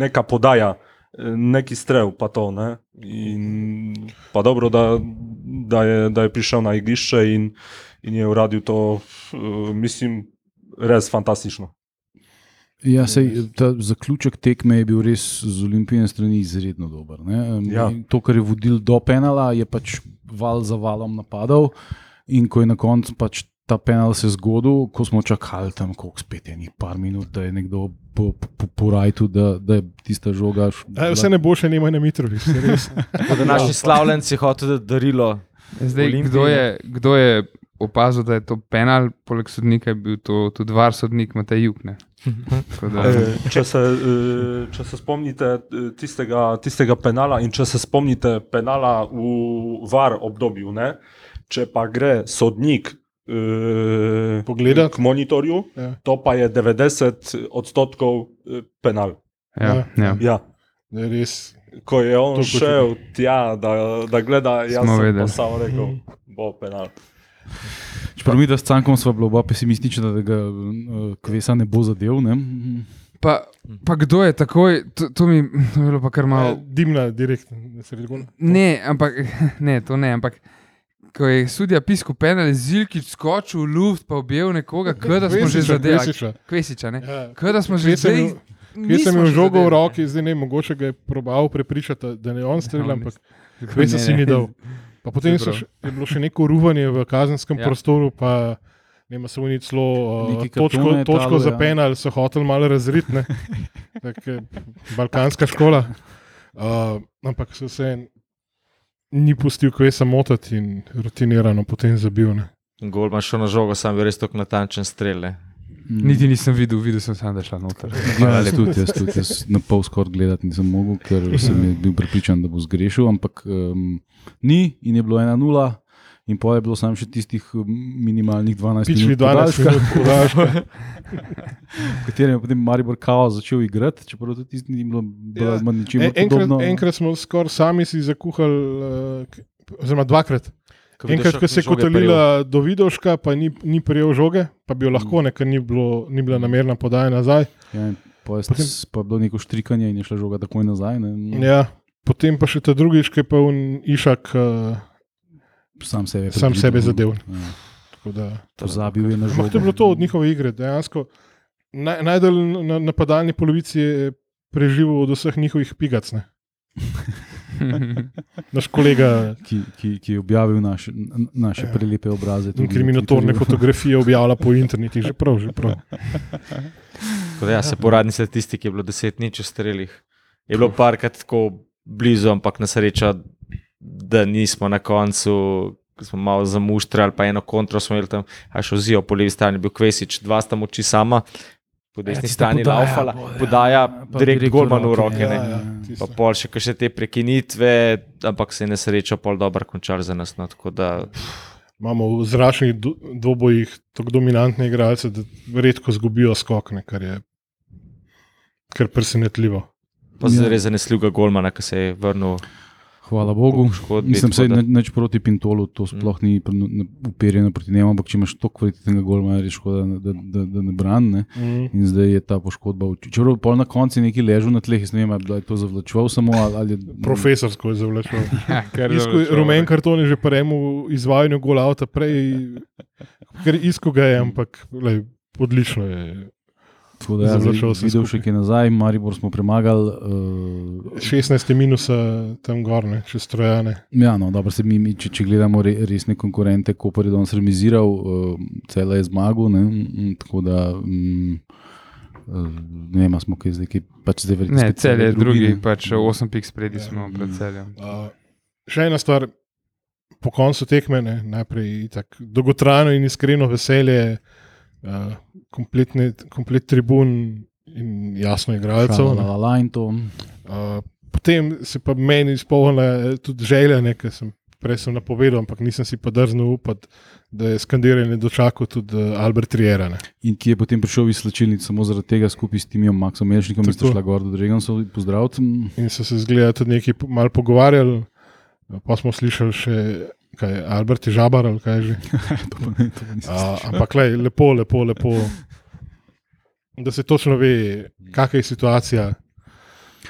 neka 0.00 0.24
podaja, 0.24 0.74
e, 1.12 1.34
neki 1.36 1.76
strel, 1.76 2.14
pa 2.16 2.30
to. 2.32 2.48
Ne, 2.56 2.70
in 3.04 4.08
pa 4.32 4.42
dobro, 4.42 4.72
da, 4.72 4.96
da, 5.68 5.84
je, 5.84 6.10
da 6.10 6.24
je 6.24 6.32
prišel 6.32 6.64
na 6.64 6.74
igrišče 6.80 7.24
in, 7.34 7.50
in 8.02 8.20
je 8.22 8.28
uradil 8.28 8.64
to, 8.64 9.00
e, 9.32 9.38
mislim, 9.76 10.22
res 10.80 11.10
fantastično. 11.12 11.74
Ja, 12.84 13.06
sej, 13.08 13.48
ta 13.56 13.72
zaključek 13.72 14.36
tekme 14.36 14.82
je 14.82 14.88
bil 14.88 15.00
res 15.04 15.22
z 15.40 15.64
olimpijske 15.64 16.08
strani 16.12 16.38
izredno 16.38 16.88
dober. 16.92 17.22
ne. 17.24 17.62
Ja. 17.72 17.88
In 17.90 18.04
To, 18.04 18.20
kar 18.20 18.36
je 18.36 18.44
vodil 18.44 18.78
do 18.78 19.00
penala, 19.00 19.52
je 19.56 19.64
pač 19.64 20.00
val 20.24 20.60
za 20.64 20.76
valom 20.76 21.16
napadal, 21.16 21.70
in 22.28 22.48
ko 22.48 22.60
je 22.60 22.66
na 22.66 22.76
koncu 22.76 23.14
pač 23.16 23.44
ta 23.66 23.78
penal 23.78 24.12
se 24.14 24.28
zgodil, 24.28 24.86
ko 24.92 25.04
smo 25.04 25.22
čakali 25.22 25.72
tam, 25.72 25.94
koliko 25.94 26.20
spet 26.20 26.48
je 26.48 26.56
nekaj 26.56 26.76
par 26.78 26.98
minut, 26.98 27.28
da 27.32 27.42
je 27.42 27.52
nekdo 27.52 27.88
po, 28.14 28.32
po, 28.32 28.66
po, 28.66 28.90
rajtu, 28.90 29.28
da, 29.28 29.58
da 29.58 29.74
je 29.74 29.82
tista 30.04 30.32
žoga. 30.32 30.68
Aj, 30.96 31.14
vse 31.16 31.30
ne 31.32 31.38
bo 31.38 31.54
še 31.56 31.68
na 31.72 32.00
Mitrovi, 32.00 32.36
res. 32.36 32.90
Tako 33.18 33.36
da 33.40 33.44
naši 33.44 33.72
slavljenci 33.72 34.36
hočejo 34.36 34.76
dati 34.76 34.86
darilo. 34.86 35.40
Zdaj, 35.80 36.12
kdo, 36.28 36.44
ne. 36.44 36.50
je, 36.50 36.78
kdo 36.84 37.16
je 37.16 37.46
opazil, 37.84 38.22
da 38.22 38.34
je 38.34 38.42
to 38.42 38.56
penal, 38.68 39.10
poleg 39.24 39.48
sodnika 39.48 39.90
je 39.90 39.94
bil 39.96 40.16
to 40.18 40.50
tudi 40.50 40.72
var 40.72 40.92
sodnik 40.92 41.34
Matej 41.34 41.62
Juk. 41.62 41.84
ne. 41.84 41.96
Tako 42.70 42.88
Da, 42.88 43.02
E, 43.10 43.50
Če 43.50 43.64
se, 43.64 43.78
e, 43.78 44.12
če 44.72 44.84
se 44.84 44.96
spomnite 44.96 45.44
e, 45.44 45.58
tistega, 45.92 46.56
tistega 46.58 46.96
penala 46.96 47.40
in 47.40 47.50
če 47.50 47.66
se 47.66 47.78
spomnite 47.78 48.38
penala 48.48 49.04
v 49.04 49.24
VAR 49.84 50.16
obdobju, 50.18 50.72
ne? 50.72 50.94
če 51.46 51.66
pa 51.66 51.86
gre 51.86 52.22
sodnik 52.26 52.94
Pogledat. 54.44 54.92
k 54.92 54.98
monitorju, 54.98 55.64
Ja. 55.76 55.94
to 56.02 56.16
pa 56.16 56.34
je 56.34 56.48
90 56.48 57.48
odstotkov 57.50 58.26
penal. 58.82 59.14
ja, 59.56 59.84
ja. 59.96 60.16
Ja. 60.20 60.38
Ne, 60.90 61.08
res. 61.08 61.54
Ko 61.84 62.00
je 62.00 62.14
on 62.14 62.38
šel 62.40 62.94
tja, 63.12 63.56
da, 63.56 63.70
da 64.06 64.20
gleda, 64.20 64.62
jaz 64.64 64.84
Smo 64.84 64.94
sem 64.94 65.04
vedeli. 65.04 65.20
pa 65.20 65.26
samo 65.28 65.58
rekel, 65.58 65.88
bo 66.26 66.52
penal. 66.52 66.86
Čeprav 68.14 68.36
mi, 68.36 68.46
da 68.46 68.56
s 68.56 68.62
Cankom 68.62 68.96
smo 68.96 69.12
bila 69.12 69.26
oba 69.26 69.42
pesimistična, 69.42 70.10
da 70.10 70.20
ga 70.22 70.38
uh, 70.40 70.54
kvesa 71.16 71.54
ne 71.54 71.64
bo 71.64 71.82
zadev. 71.82 72.20
Ne? 72.20 72.36
Pa, 73.20 73.40
pa 73.84 73.96
kdo 73.96 74.22
je 74.22 74.32
takoj, 74.34 74.82
to, 74.94 75.08
to 75.08 75.26
mi 75.26 75.42
to 75.74 75.80
je 75.80 75.86
bilo 75.86 76.00
pa 76.00 76.10
kar 76.10 76.26
malo. 76.26 76.58
dimna, 76.62 77.10
direktno. 77.10 77.56
na 77.58 77.82
sredi 77.82 78.06
gola. 78.06 78.26
Ne, 78.38 78.80
ampak 78.84 79.12
ne, 79.60 79.80
to 79.80 79.96
ne, 79.96 80.12
ampak. 80.12 80.40
Ko 81.12 81.26
je 81.26 81.48
sudija 81.48 81.80
pisko 81.80 82.10
penal, 82.12 82.52
Zilkič 82.52 83.06
skočil 83.06 83.60
v 83.60 83.66
luft, 83.66 84.02
pa 84.04 84.16
objel 84.16 84.52
nekoga, 84.52 84.94
kot 84.94 85.20
da 85.20 85.30
smo 85.30 85.46
že 85.46 85.62
zadeli. 85.62 85.98
Kvesiča. 85.98 86.32
Kvesiča, 86.48 86.90
ne. 86.90 87.00
Ja. 87.00 87.30
Kot 87.34 87.52
da 87.52 87.62
smo 87.62 87.78
že 87.78 87.94
bil- 87.94 88.34
Kje 88.74 88.98
sem 88.98 89.14
imel 89.14 89.26
žogo 89.26 89.58
v 89.58 89.60
zadeli. 89.60 89.70
roki, 89.70 90.06
zdaj 90.08 90.22
ne, 90.24 90.34
mogoče 90.34 90.74
ga 90.74 90.86
je 90.86 90.92
probal 90.92 91.48
prepričati, 91.48 92.16
da 92.18 92.32
ne 92.32 92.44
on 92.44 92.58
strelja, 92.58 92.92
ampak 92.92 93.14
Ne, 93.60 93.68
Kvesa 93.68 93.98
si 93.98 94.10
ne. 94.10 94.16
ni 94.16 94.26
dal. 94.26 94.48
Pa 95.04 95.12
potem 95.12 95.36
so 95.36 95.52
je 95.52 95.90
bilo 95.92 96.06
še 96.08 96.16
neko 96.22 96.46
ruvanje 96.48 96.88
v 96.88 97.04
kazenskem 97.04 97.60
Ja. 97.60 97.68
prostoru, 97.68 98.08
pa 98.08 98.56
ne 99.12 99.18
vem, 99.18 99.28
so 99.28 99.44
oni 99.44 99.60
celo 99.60 99.84
uh, 99.84 100.32
Neki 100.32 100.48
točko, 100.56 100.96
je 100.96 101.04
točko 101.04 101.38
za 101.38 101.52
ja. 101.52 101.58
penal, 101.60 101.92
so 101.92 102.08
hoteli 102.08 102.44
malo 102.48 102.68
razrit, 102.72 103.08
ne. 103.12 103.26
Tak, 104.04 104.16
je 104.26 104.40
balkanska 104.96 105.46
škola. 105.46 105.84
Uh, 106.56 107.04
ampak 107.22 107.52
se 107.52 108.08
ni 109.12 109.34
pustil 109.36 109.70
Kvesa 109.70 110.04
motiti 110.04 110.56
in 110.56 110.82
rutinirano 110.94 111.64
potem 111.64 111.98
zabil. 112.00 112.34
Ne. 112.34 112.48
Gol 112.80 113.12
imaš 113.12 113.32
na 113.38 113.46
žogo, 113.46 113.76
sam 113.76 113.98
je 114.00 114.04
res 114.08 114.18
tako 114.18 114.40
natančen 114.40 114.84
strel. 114.84 115.36
Ne. 115.88 116.02
Niti 116.10 116.28
nisem 116.28 116.54
videl, 116.54 116.80
videl 116.80 117.00
sem 117.00 117.14
samo, 117.14 117.32
da 117.36 117.44
je 117.44 117.50
šla 117.50 117.58
noter. 117.58 117.92
Ja, 118.20 118.40
jaz 118.40 118.50
tudi, 118.56 118.74
jaz 118.80 118.92
tudi. 118.96 119.12
Jaz 119.16 119.44
na 119.48 119.60
pol 119.60 119.82
skoraj 119.82 120.12
gledati 120.12 120.48
nisem 120.48 120.66
mogel, 120.70 120.98
ker 120.98 121.24
sem 121.38 121.56
je 121.64 121.72
bil 121.82 121.94
prepričan, 121.96 122.42
da 122.42 122.48
bo 122.48 122.60
zgrešil, 122.62 123.08
ampak 123.08 123.42
um, 123.46 124.00
ni 124.42 124.76
in 124.82 124.96
je 124.96 125.02
bilo 125.02 125.20
1-0. 125.20 125.72
In 126.26 126.38
pa 126.40 126.54
je 126.56 126.62
bilo 126.64 126.72
samo 126.72 126.96
še 126.96 127.04
tistih 127.12 127.44
minimalnih 128.00 128.56
12 128.56 128.88
Pičli 128.88 129.10
minut, 129.10 129.18
12 129.20 129.28
podaljška, 129.28 129.64
minut 129.68 129.90
podaljška. 129.92 130.44
v 132.00 132.06
katerem 132.06 132.38
je 132.38 132.40
potem 132.40 132.62
Maribor 132.64 132.96
Kao 132.96 133.28
začel 133.30 133.60
igrati, 133.62 134.06
čeprav 134.08 134.32
tudi 134.32 134.48
tisti 134.48 134.72
ni 134.72 134.84
bilo 134.88 135.04
Ja. 135.36 135.58
ja. 135.60 135.72
ničem 135.72 136.00
En, 136.00 136.12
enkrat, 136.16 136.48
enkrat 136.64 136.96
smo 136.96 137.12
skoraj 137.16 137.52
sami 137.52 137.84
si 137.84 138.00
zakuhali, 138.00 138.56
uh, 138.56 139.26
k- 139.28 139.44
oziroma 139.76 140.04
dvakrat. 140.04 140.48
Ko 140.98 141.08
Enkrat, 141.10 141.36
ko 141.40 141.48
se 141.48 141.60
je 141.60 141.66
kotalila 141.66 142.42
do 142.46 142.60
Vidoška, 142.60 143.16
pa 143.16 143.34
ni, 143.34 143.50
ni 143.62 143.80
prijel 143.80 144.12
žoge, 144.14 144.46
pa 144.66 144.74
bi 144.74 144.86
jo 144.86 144.92
lahko, 144.94 145.22
ne, 145.22 145.32
ker 145.34 145.46
ni, 145.46 145.58
bilo, 145.60 146.06
ni 146.10 146.22
bila 146.22 146.38
namerna 146.38 146.76
podaja 146.78 147.10
nazaj. 147.10 147.46
Ja, 147.74 147.90
pa, 148.24 148.38
je, 148.38 148.46
Potem- 148.48 148.70
pa 148.92 149.00
je 149.00 149.04
bilo 149.04 149.18
neko 149.18 149.38
štrikanje 149.38 149.90
in 149.90 149.96
je 149.98 150.04
šla 150.04 150.16
žoga 150.16 150.38
takoj 150.38 150.64
nazaj. 150.64 151.00
Ne, 151.00 151.42
Ja, 151.42 151.66
potem 152.06 152.38
pa 152.38 152.46
še 152.46 152.60
ta 152.60 152.74
drugič, 152.74 153.10
ki 153.10 153.20
je 153.20 153.24
pa 153.24 153.42
un 153.42 153.82
Išak. 153.84 154.30
Uh, 154.34 154.76
Sam 155.82 156.06
sebe, 156.06 156.30
Sam 156.30 156.54
sebe 156.54 156.80
zadev. 156.80 157.12
Ja. 158.06 158.30
Pozabil 158.56 159.10
je 159.10 159.16
na 159.16 159.28
žogo. 159.28 159.48
To 159.48 159.58
je 159.58 159.60
bilo 159.60 159.72
to 159.72 159.90
od 159.90 159.98
njihove 159.98 160.30
igre. 160.30 160.52
Dejansko 160.52 161.08
naj, 161.72 162.02
najdalj 162.02 162.38
na 162.62 162.78
napadalni 162.78 163.32
polovici 163.32 163.80
je 163.80 164.12
preživel 164.52 165.02
od 165.02 165.10
vseh 165.10 165.36
njihovih 165.36 165.74
pigac. 165.74 166.12
Naš 168.52 168.66
kolega 168.68 169.08
ki, 169.40 169.60
ki, 169.76 169.98
ki 169.98 170.12
je 170.12 170.18
objavil 170.18 170.58
naše, 170.58 170.90
n- 170.90 171.28
naše 171.34 171.62
Ja. 171.62 171.72
prelepe 171.72 172.08
obraze. 172.08 172.52
inkriminatorne 172.52 173.04
Twitterju. 173.28 173.38
fotografije 173.38 173.96
objavlja 173.96 174.36
po 174.36 174.52
internetu, 174.52 175.00
že 175.00 175.12
prav, 175.12 175.38
že 175.38 175.50
prav. 175.50 175.74
Tako 177.34 177.42
da 177.42 177.52
Ja, 177.52 177.62
se 177.62 177.76
poradni 177.76 178.12
statistiki 178.12 178.66
je 178.66 178.72
bilo 178.72 178.82
10 178.82 179.18
nič 179.18 179.40
v 179.40 179.44
strelih. 179.44 180.02
Je 180.46 180.56
bilo 180.56 180.70
parkrat 180.70 181.18
tako 181.18 181.50
blizu, 181.84 182.30
ampak 182.30 182.58
na 182.58 182.66
srečo, 182.66 183.14
da 183.80 184.24
nismo 184.24 184.68
na 184.68 184.78
koncu. 184.78 185.32
ko 185.94 186.04
Smo 186.04 186.18
malo 186.18 186.44
zamuštrali, 186.44 187.12
pa 187.12 187.24
eno 187.24 187.40
kontro 187.40 187.80
smo 187.80 187.94
imeli 187.94 188.08
tam, 188.08 188.22
a 188.50 188.58
še 188.58 188.74
ozijo 188.74 188.98
po 189.00 189.14
levi 189.14 189.30
strani, 189.30 189.58
bil 189.58 189.70
Kvesič, 189.70 190.20
dva 190.20 190.40
sta 190.40 190.56
moči 190.56 190.82
sama, 190.82 191.20
po 191.94 192.02
desni 192.02 192.26
tista 192.26 192.34
strani 192.34 192.64
podaja, 192.64 192.80
laufala, 192.80 193.12
bo, 193.14 193.28
ja. 193.28 193.38
podaja 193.38 193.82
Pa 193.88 194.18
direkt 194.18 194.40
direkt 194.40 194.52
golmanu 194.52 194.90
v 194.90 194.98
roke. 194.98 195.22
Ja, 195.22 195.32
ja, 195.32 195.58
Pa 195.58 195.86
tisto. 195.86 196.06
Pa 196.06 196.16
pol 196.18 196.38
še 196.38 196.50
kakšne 196.50 196.74
te 196.80 196.90
prekinitve, 196.90 197.72
ampak 198.26 198.54
se 198.56 198.64
je 198.64 198.70
na 198.72 198.78
srečo 198.80 199.18
pol 199.22 199.38
dobro 199.38 199.68
končal 199.68 200.02
za 200.02 200.16
nas. 200.16 200.34
No, 200.40 200.48
tako 200.50 200.74
da 200.74 201.06
Imamo 201.82 202.06
v 202.20 202.24
zračnih 202.30 202.76
dvobojih 203.18 203.70
tako 203.98 204.14
dominantne 204.14 204.68
igralce, 204.70 205.10
da 205.10 205.24
redko 205.60 205.92
zgubijo 205.92 206.34
skokne, 206.38 206.84
kar 206.86 207.02
je 207.02 207.16
kar 208.74 208.88
presenetljivo. 208.88 209.62
pa 210.20 210.30
Ja. 210.30 210.42
ja. 210.42 210.48
res 210.48 210.62
zanesljivega 210.62 211.10
golmana, 211.10 211.50
ki 211.50 211.62
se 211.62 211.78
je 211.78 211.94
vrnil. 211.98 212.38
Hvala 213.08 213.34
Bogu. 213.34 213.68
tako 213.70 214.00
da 214.00 214.46
da- 214.46 214.62
neč 214.62 214.90
proti 214.90 215.20
Pintolu, 215.20 215.66
to 215.66 215.86
sploh 215.86 216.22
ni 216.22 216.40
uperjeno 217.08 217.50
proti 217.52 217.72
njemu, 217.72 217.90
ampak 217.90 218.06
če 218.08 218.18
imaš 218.18 218.34
toliko 218.34 218.58
kvalitetnega 218.58 219.02
golma, 219.02 219.34
je 219.34 219.50
škoda, 219.50 219.82
da, 220.00 220.12
da, 220.12 220.44
da 220.44 220.62
ne 220.62 220.72
brani. 220.72 221.24
Mm. 221.36 221.68
In 221.72 221.86
zdaj 221.86 222.12
je 222.12 222.20
ta 222.20 222.40
poškodba. 222.40 222.94
Čeprav 223.04 223.36
pol 223.44 223.56
na 223.60 223.64
koncu 223.68 224.00
nekaj 224.00 224.24
ležal 224.24 224.54
na 224.56 224.60
tleh, 224.64 224.86
ne 224.92 225.04
vem, 225.04 225.12
ali 225.12 225.36
je 225.36 225.40
to 225.44 225.56
zavlačeval 225.56 226.08
samo 226.08 226.32
ali, 226.32 226.56
ali. 226.56 226.78
Profesorsko 227.02 227.74
je 227.74 227.74
zavlačil. 227.74 228.18
Ja, 228.48 228.62
zavlačeval. 228.72 229.36
rumen 229.36 229.66
karton 229.66 230.00
je 230.00 230.06
že 230.06 230.16
prejemu 230.16 230.86
izvajanju 230.90 231.38
gola 231.40 231.68
avta, 231.68 231.86
prej, 231.86 232.56
ker 233.44 233.58
isko 233.60 233.92
ga 233.92 234.04
je, 234.04 234.18
ampak 234.18 234.66
lej, 234.72 235.04
odlično 235.38 235.84
je. 235.84 236.28
Tako 237.04 237.16
da, 237.20 237.26
ja, 237.26 237.32
Zavlačeval 237.36 237.74
zdaj 237.74 237.84
vse 237.84 237.88
videl 237.90 238.06
še 238.08 238.18
kaj 238.24 238.32
nazaj, 238.32 238.70
Maribor 238.72 239.12
smo 239.12 239.28
premagali. 239.30 239.90
Uh, 240.00 241.00
16 241.04 241.52
minusa 241.54 241.96
tam 242.40 242.62
gorne, 242.64 243.02
čez 243.10 243.26
trojane. 243.28 243.74
Ja, 243.92 244.14
no, 244.16 244.30
dobro, 244.32 244.52
se 244.54 244.64
mi, 244.64 244.78
mi 244.80 244.94
če, 244.96 245.10
če 245.12 245.26
gledamo 245.28 245.60
re, 245.64 245.74
resne 245.90 246.16
konkurente, 246.16 246.72
Koper 246.72 247.10
je 247.10 247.12
danes 247.12 247.34
remiziral, 247.36 247.92
uh, 247.92 248.48
cela 248.72 248.96
je 248.96 249.04
zmagal. 249.10 249.52
Ne, 249.52 249.60
mm, 249.68 250.14
tako 250.24 250.40
da, 250.48 250.62
um, 250.80 251.36
ne 252.24 253.04
vem, 253.04 253.20
smo 253.20 253.36
kaj 253.36 253.58
zdaj, 253.58 253.68
kaj, 253.74 253.84
pač 254.08 254.24
zdaj 254.24 254.40
verjetno. 254.40 254.62
Ne, 254.62 254.72
cel 254.72 255.04
je 255.04 255.12
drugi, 255.12 255.44
drugi, 255.44 255.62
pač 255.62 255.90
8 255.92 256.32
pik 256.32 256.48
spredi 256.48 256.80
smo 256.80 257.08
Mm. 257.08 257.14
pred 257.18 257.36
celjem. 257.36 257.74
Uh, 257.76 258.08
še 258.64 258.88
ena 258.88 258.96
stvar, 258.98 259.28
po 260.24 260.32
koncu 260.32 260.64
tekme, 260.64 261.02
ne, 261.04 261.18
najprej 261.28 261.68
itak, 261.84 262.16
dolgotrajno 262.16 262.94
in 262.96 263.04
iskreno 263.04 263.44
veselje, 263.50 264.16
uh, 264.84 265.12
kompletne, 265.50 266.12
komplet 266.30 266.66
tribun 266.70 267.10
in 267.74 268.16
jasno 268.16 268.54
igralcev. 268.54 269.14
La, 269.14 269.24
la, 269.32 269.36
la, 269.36 269.58
in 269.58 269.68
to. 269.72 269.88
Uh, 270.44 270.78
potem 271.12 271.56
se 271.64 271.78
pa 271.78 271.94
meni 271.94 272.32
izpolnila 272.36 273.16
tudi 273.22 273.44
želja, 273.48 273.80
ker 273.98 274.12
sem 274.12 274.32
prej 274.64 274.80
sem 274.86 274.96
napovedal, 274.96 275.42
ampak 275.42 275.60
nisem 275.60 275.84
si 275.84 275.98
pa 276.00 276.08
drznil 276.14 276.54
upati, 276.56 276.88
da 277.28 277.52
je 277.52 277.60
skandiranje 277.60 278.16
dočakal 278.16 278.66
tudi 278.70 278.96
Albert 279.20 279.52
Triera. 279.52 279.90
Ne. 279.92 279.98
In 280.24 280.36
ki 280.40 280.54
je 280.54 280.56
potem 280.56 280.80
prišel 280.80 281.10
iz 281.12 281.20
slačilnic 281.20 281.64
samo 281.66 281.84
zaradi 281.84 282.14
tega 282.14 282.30
skupaj 282.32 282.62
s 282.64 282.70
Timijem 282.72 282.96
Maxom 282.96 283.28
Melšnikom, 283.28 283.66
ki 283.66 283.76
Tako. 283.76 283.92
šla 283.92 284.04
gor 284.06 284.24
do 284.24 284.32
Dregonsa 284.32 284.78
pozdraviti. 284.94 285.44
In 285.76 285.90
so 285.92 286.06
se 286.06 286.18
zgleda 286.22 286.54
tudi 286.56 286.78
nekaj 286.78 286.96
po- 286.96 287.10
malo 287.10 287.28
pogovarjali, 287.34 288.02
pa 288.86 288.96
smo 288.96 289.12
slišali 289.12 289.52
še. 289.52 289.76
Kaj, 290.34 290.50
je, 290.50 290.62
Albert 290.68 291.06
je 291.06 291.12
žabar 291.12 291.46
ali 291.46 291.60
kaj 291.60 291.82
že. 291.82 291.94
to 292.50 292.56
pa 292.56 292.70
ne, 292.74 292.90
to 292.90 293.02
pa 293.02 293.14
nisem 293.14 293.32
A, 293.32 293.42
ampak 293.64 293.94
lej, 293.94 294.16
lepo, 294.18 294.52
lepo, 294.52 294.84
lepo, 294.84 295.12
da 296.76 296.90
se 296.90 297.02
točno 297.02 297.36
ve, 297.36 297.52
kakšna 298.12 298.38
je 298.38 298.42
situacija. 298.44 299.04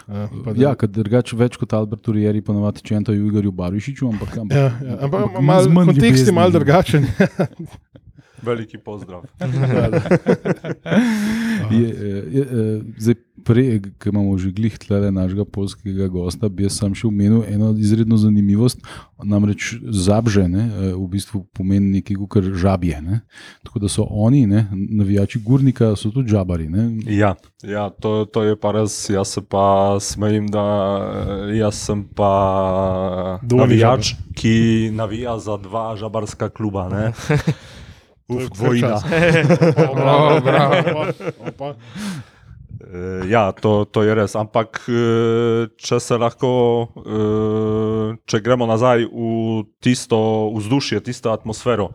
Da- 0.05 0.53
Ja, 0.57 0.75
ker 0.75 0.89
drugače 0.89 1.37
več 1.37 1.57
kot 1.57 1.73
Albert 1.73 2.09
Urieri, 2.09 2.43
ponovadi 2.43 2.83
če 2.83 2.95
je 2.95 3.15
Igorju 3.17 3.53
Barišiču, 3.53 4.09
ampak, 4.09 4.37
ampak 4.37 4.57
Ja, 4.57 4.65
ja, 4.83 4.97
ampak 5.01 5.23
ampak 5.23 5.41
mal, 5.41 5.63
z 5.63 5.69
manj 5.69 5.87
kontekst 5.87 6.05
je 6.05 6.11
ljubezni. 6.25 6.35
mal 6.35 6.51
drugačen. 6.51 7.07
Veliki 8.45 8.79
pozdrav. 8.79 9.25
je, 11.71 11.89
je, 11.89 12.25
je, 12.33 12.45
zdaj, 12.99 13.15
prej, 13.45 13.81
ko 14.01 14.09
imamo 14.09 14.39
že 14.39 14.51
glih 14.51 14.79
tle 14.81 15.13
našega 15.13 15.45
polskega 15.45 16.09
gosta, 16.09 16.49
bi 16.49 16.65
jaz 16.65 16.79
sam 16.81 16.95
še 16.97 17.07
omenil 17.11 17.45
eno 17.49 17.75
izredno 17.77 18.17
zanimivost. 18.21 18.81
Namreč 19.25 19.77
zabže 19.81 20.45
ne, 20.49 20.65
eh, 20.69 20.93
v 20.97 21.05
bistvu 21.13 21.45
pomeni 21.57 22.01
nekaj, 22.01 22.19
kar 22.29 22.45
žabje. 22.45 23.01
Ne. 23.05 23.21
Tako 23.65 23.85
da 23.85 23.89
so 23.89 24.05
oni, 24.09 24.45
ne, 24.49 24.67
navijači 24.73 25.41
Gurnika, 25.45 25.95
so 25.97 26.11
tudi 26.13 26.33
žabari. 26.33 26.69
Ne. 26.69 26.89
Ja, 27.09 27.35
ja 27.63 27.89
to, 27.91 28.25
to 28.25 28.45
je 28.45 28.57
pa 28.57 28.75
res. 28.77 28.97
Jaz 29.09 29.37
se 29.37 29.43
pa 29.45 29.97
smejim, 30.01 30.49
da 30.53 30.65
eh, 30.65 31.57
jaz 31.61 31.79
sem 31.87 32.05
pa 32.05 33.39
Dvojni 33.43 33.81
navijač, 33.81 34.15
ki 34.37 34.91
navija 34.95 35.39
za 35.39 35.57
dva 35.61 35.93
žabarska 36.01 36.51
kluba. 36.53 36.89
Uf, 38.29 38.49
vojna. 38.57 39.01
O, 39.91 40.41
bravo. 40.41 41.01
Opa, 41.01 41.49
opa. 41.49 41.75
Eh, 42.93 43.29
Ja, 43.29 43.53
to, 43.53 43.85
to 43.85 44.03
je 44.03 44.15
res. 44.15 44.35
Ampak, 44.37 44.81
eh, 44.89 45.69
če 45.77 46.01
se 46.01 46.19
lahko, 46.19 46.51
eh, 47.05 48.17
če 48.27 48.41
gremo 48.45 48.67
nazaj 48.69 49.07
v 49.09 49.65
tisto 49.81 50.51
vzdušje, 50.57 51.01
tisto 51.05 51.33
atmosfero. 51.33 51.93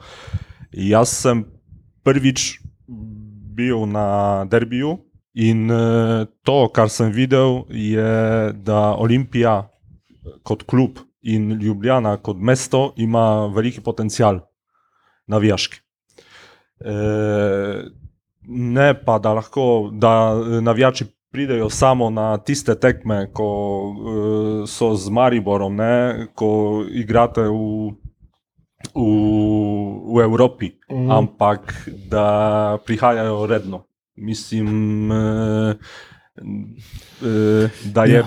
Jaz 0.71 1.13
sem 1.13 1.45
prvič 2.05 2.59
bil 3.55 3.85
na 3.89 4.45
derbiju 4.49 4.99
in 5.35 5.67
to, 6.45 6.57
kar 6.73 6.89
sem 6.89 7.11
videl, 7.11 7.65
je, 7.69 8.53
da 8.53 8.93
Olimpija 8.97 9.69
kot 10.43 10.63
klub 10.69 11.01
in 11.21 11.57
Ljubljana 11.59 12.17
kot 12.21 12.37
mesto 12.37 12.93
ima 12.97 13.49
veliki 13.53 13.81
potencial 13.81 14.41
navijaški. 15.27 15.81
Eh, 16.79 17.83
ne 18.47 18.93
pa 19.05 19.19
da 19.19 19.33
lahko, 19.33 19.89
da 19.93 20.33
eh, 20.33 20.61
navijači 20.61 21.05
pridejo 21.31 21.69
samo 21.69 22.09
na 22.09 22.37
tiste 22.37 22.75
tekme, 22.75 23.27
ko 23.33 23.45
uh, 23.89 24.67
so 24.67 24.95
z 24.95 25.09
Mariborom, 25.09 25.75
ne, 25.75 26.27
ko 26.35 26.83
igrate 26.89 27.41
v, 27.41 27.91
v, 28.95 29.03
v 30.15 30.23
Evropi, 30.23 30.71
mm. 30.89 31.11
ampak 31.11 31.89
da 32.09 32.77
prihajajo 32.85 33.45
redno. 33.45 33.83
Mislim, 34.15 35.11
uh, 35.11 35.75
eh, 37.21 37.69
da 37.93 38.03
je 38.05 38.23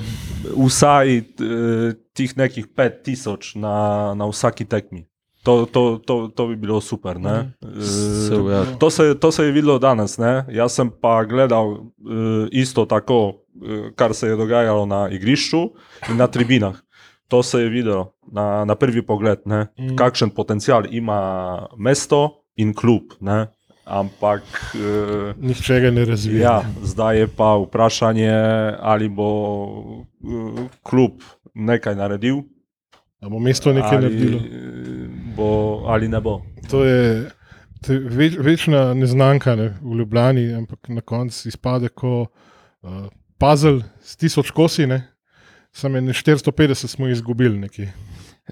vsaj 0.66 1.16
eh, 1.18 1.24
tih 2.12 2.36
nekih 2.36 2.66
5000 2.76 3.58
na, 3.58 4.14
na 4.14 4.28
vsaki 4.28 4.64
tekmi. 4.64 5.06
To, 5.42 5.66
to, 5.66 5.98
to, 5.98 6.28
to 6.28 6.46
bi 6.46 6.56
bilo 6.56 6.80
super. 6.80 7.18
ne. 7.20 7.52
Eh, 7.62 8.50
ja. 8.50 8.64
To 8.78 8.90
se, 8.90 9.14
to 9.18 9.32
se 9.32 9.44
je 9.44 9.52
videlo 9.52 9.78
danes. 9.78 10.18
Ne? 10.18 10.44
Jaz 10.48 10.72
sem 10.78 10.90
pa 11.00 11.24
gledal 11.24 11.66
uh, 11.70 12.46
isto 12.50 12.84
tako, 12.86 13.42
uh, 13.58 13.90
kar 13.94 14.14
se 14.14 14.28
je 14.28 14.36
dogajalo 14.36 14.86
na 14.86 15.08
igrišču 15.10 15.62
in 16.10 16.16
na 16.16 16.26
tribinah. 16.26 16.78
To 17.28 17.42
se 17.42 17.60
je 17.60 17.68
videlo 17.68 18.12
na, 18.32 18.64
na 18.64 18.74
prvi 18.74 19.02
pogled, 19.02 19.40
ne? 19.44 19.66
Mm. 19.78 19.96
kakšen 19.96 20.30
potencial 20.30 20.86
ima 20.90 21.66
mesto 21.78 22.44
in 22.56 22.74
klub. 22.74 23.02
Ne? 23.20 23.46
Ampak 23.84 24.42
uh, 24.74 25.34
Nihče 25.42 25.80
ga 25.80 25.90
ne 25.90 26.04
razvija. 26.04 26.42
ja, 26.42 26.62
zdaj 26.82 27.18
je 27.18 27.26
pa 27.26 27.56
vprašanje, 27.56 28.32
ali 28.78 29.08
bo 29.08 29.30
uh, 30.22 30.60
klub 30.82 31.24
nekaj 31.54 31.96
naredil, 31.96 32.44
Da 33.22 33.28
bo 33.28 33.38
mesto 33.38 33.72
nekaj 33.72 33.96
ali, 33.96 34.02
naredilo. 34.02 34.40
bo, 35.36 35.82
ali 35.86 36.08
ne 36.08 36.20
bo. 36.20 36.40
To 36.70 36.84
je, 36.84 37.30
to 37.86 37.92
je 37.92 37.98
več, 38.00 38.36
večna 38.38 38.80
neznanka 38.98 39.54
ne, 39.56 39.68
v 39.78 40.00
Ljubljani, 40.00 40.48
ampak 40.58 40.90
na 40.90 41.04
koncu 41.06 41.48
izpade 41.48 41.92
kot 41.94 42.26
uh, 42.82 43.04
puzzle 43.38 43.84
s 44.02 44.16
tisoč 44.18 44.50
kosi. 44.50 44.88
Ne. 44.90 45.04
Samo 45.72 46.02
je 46.02 46.02
450 46.18 46.90
smo 46.96 47.08
izgubili 47.08 47.58
nekje. 47.58 47.92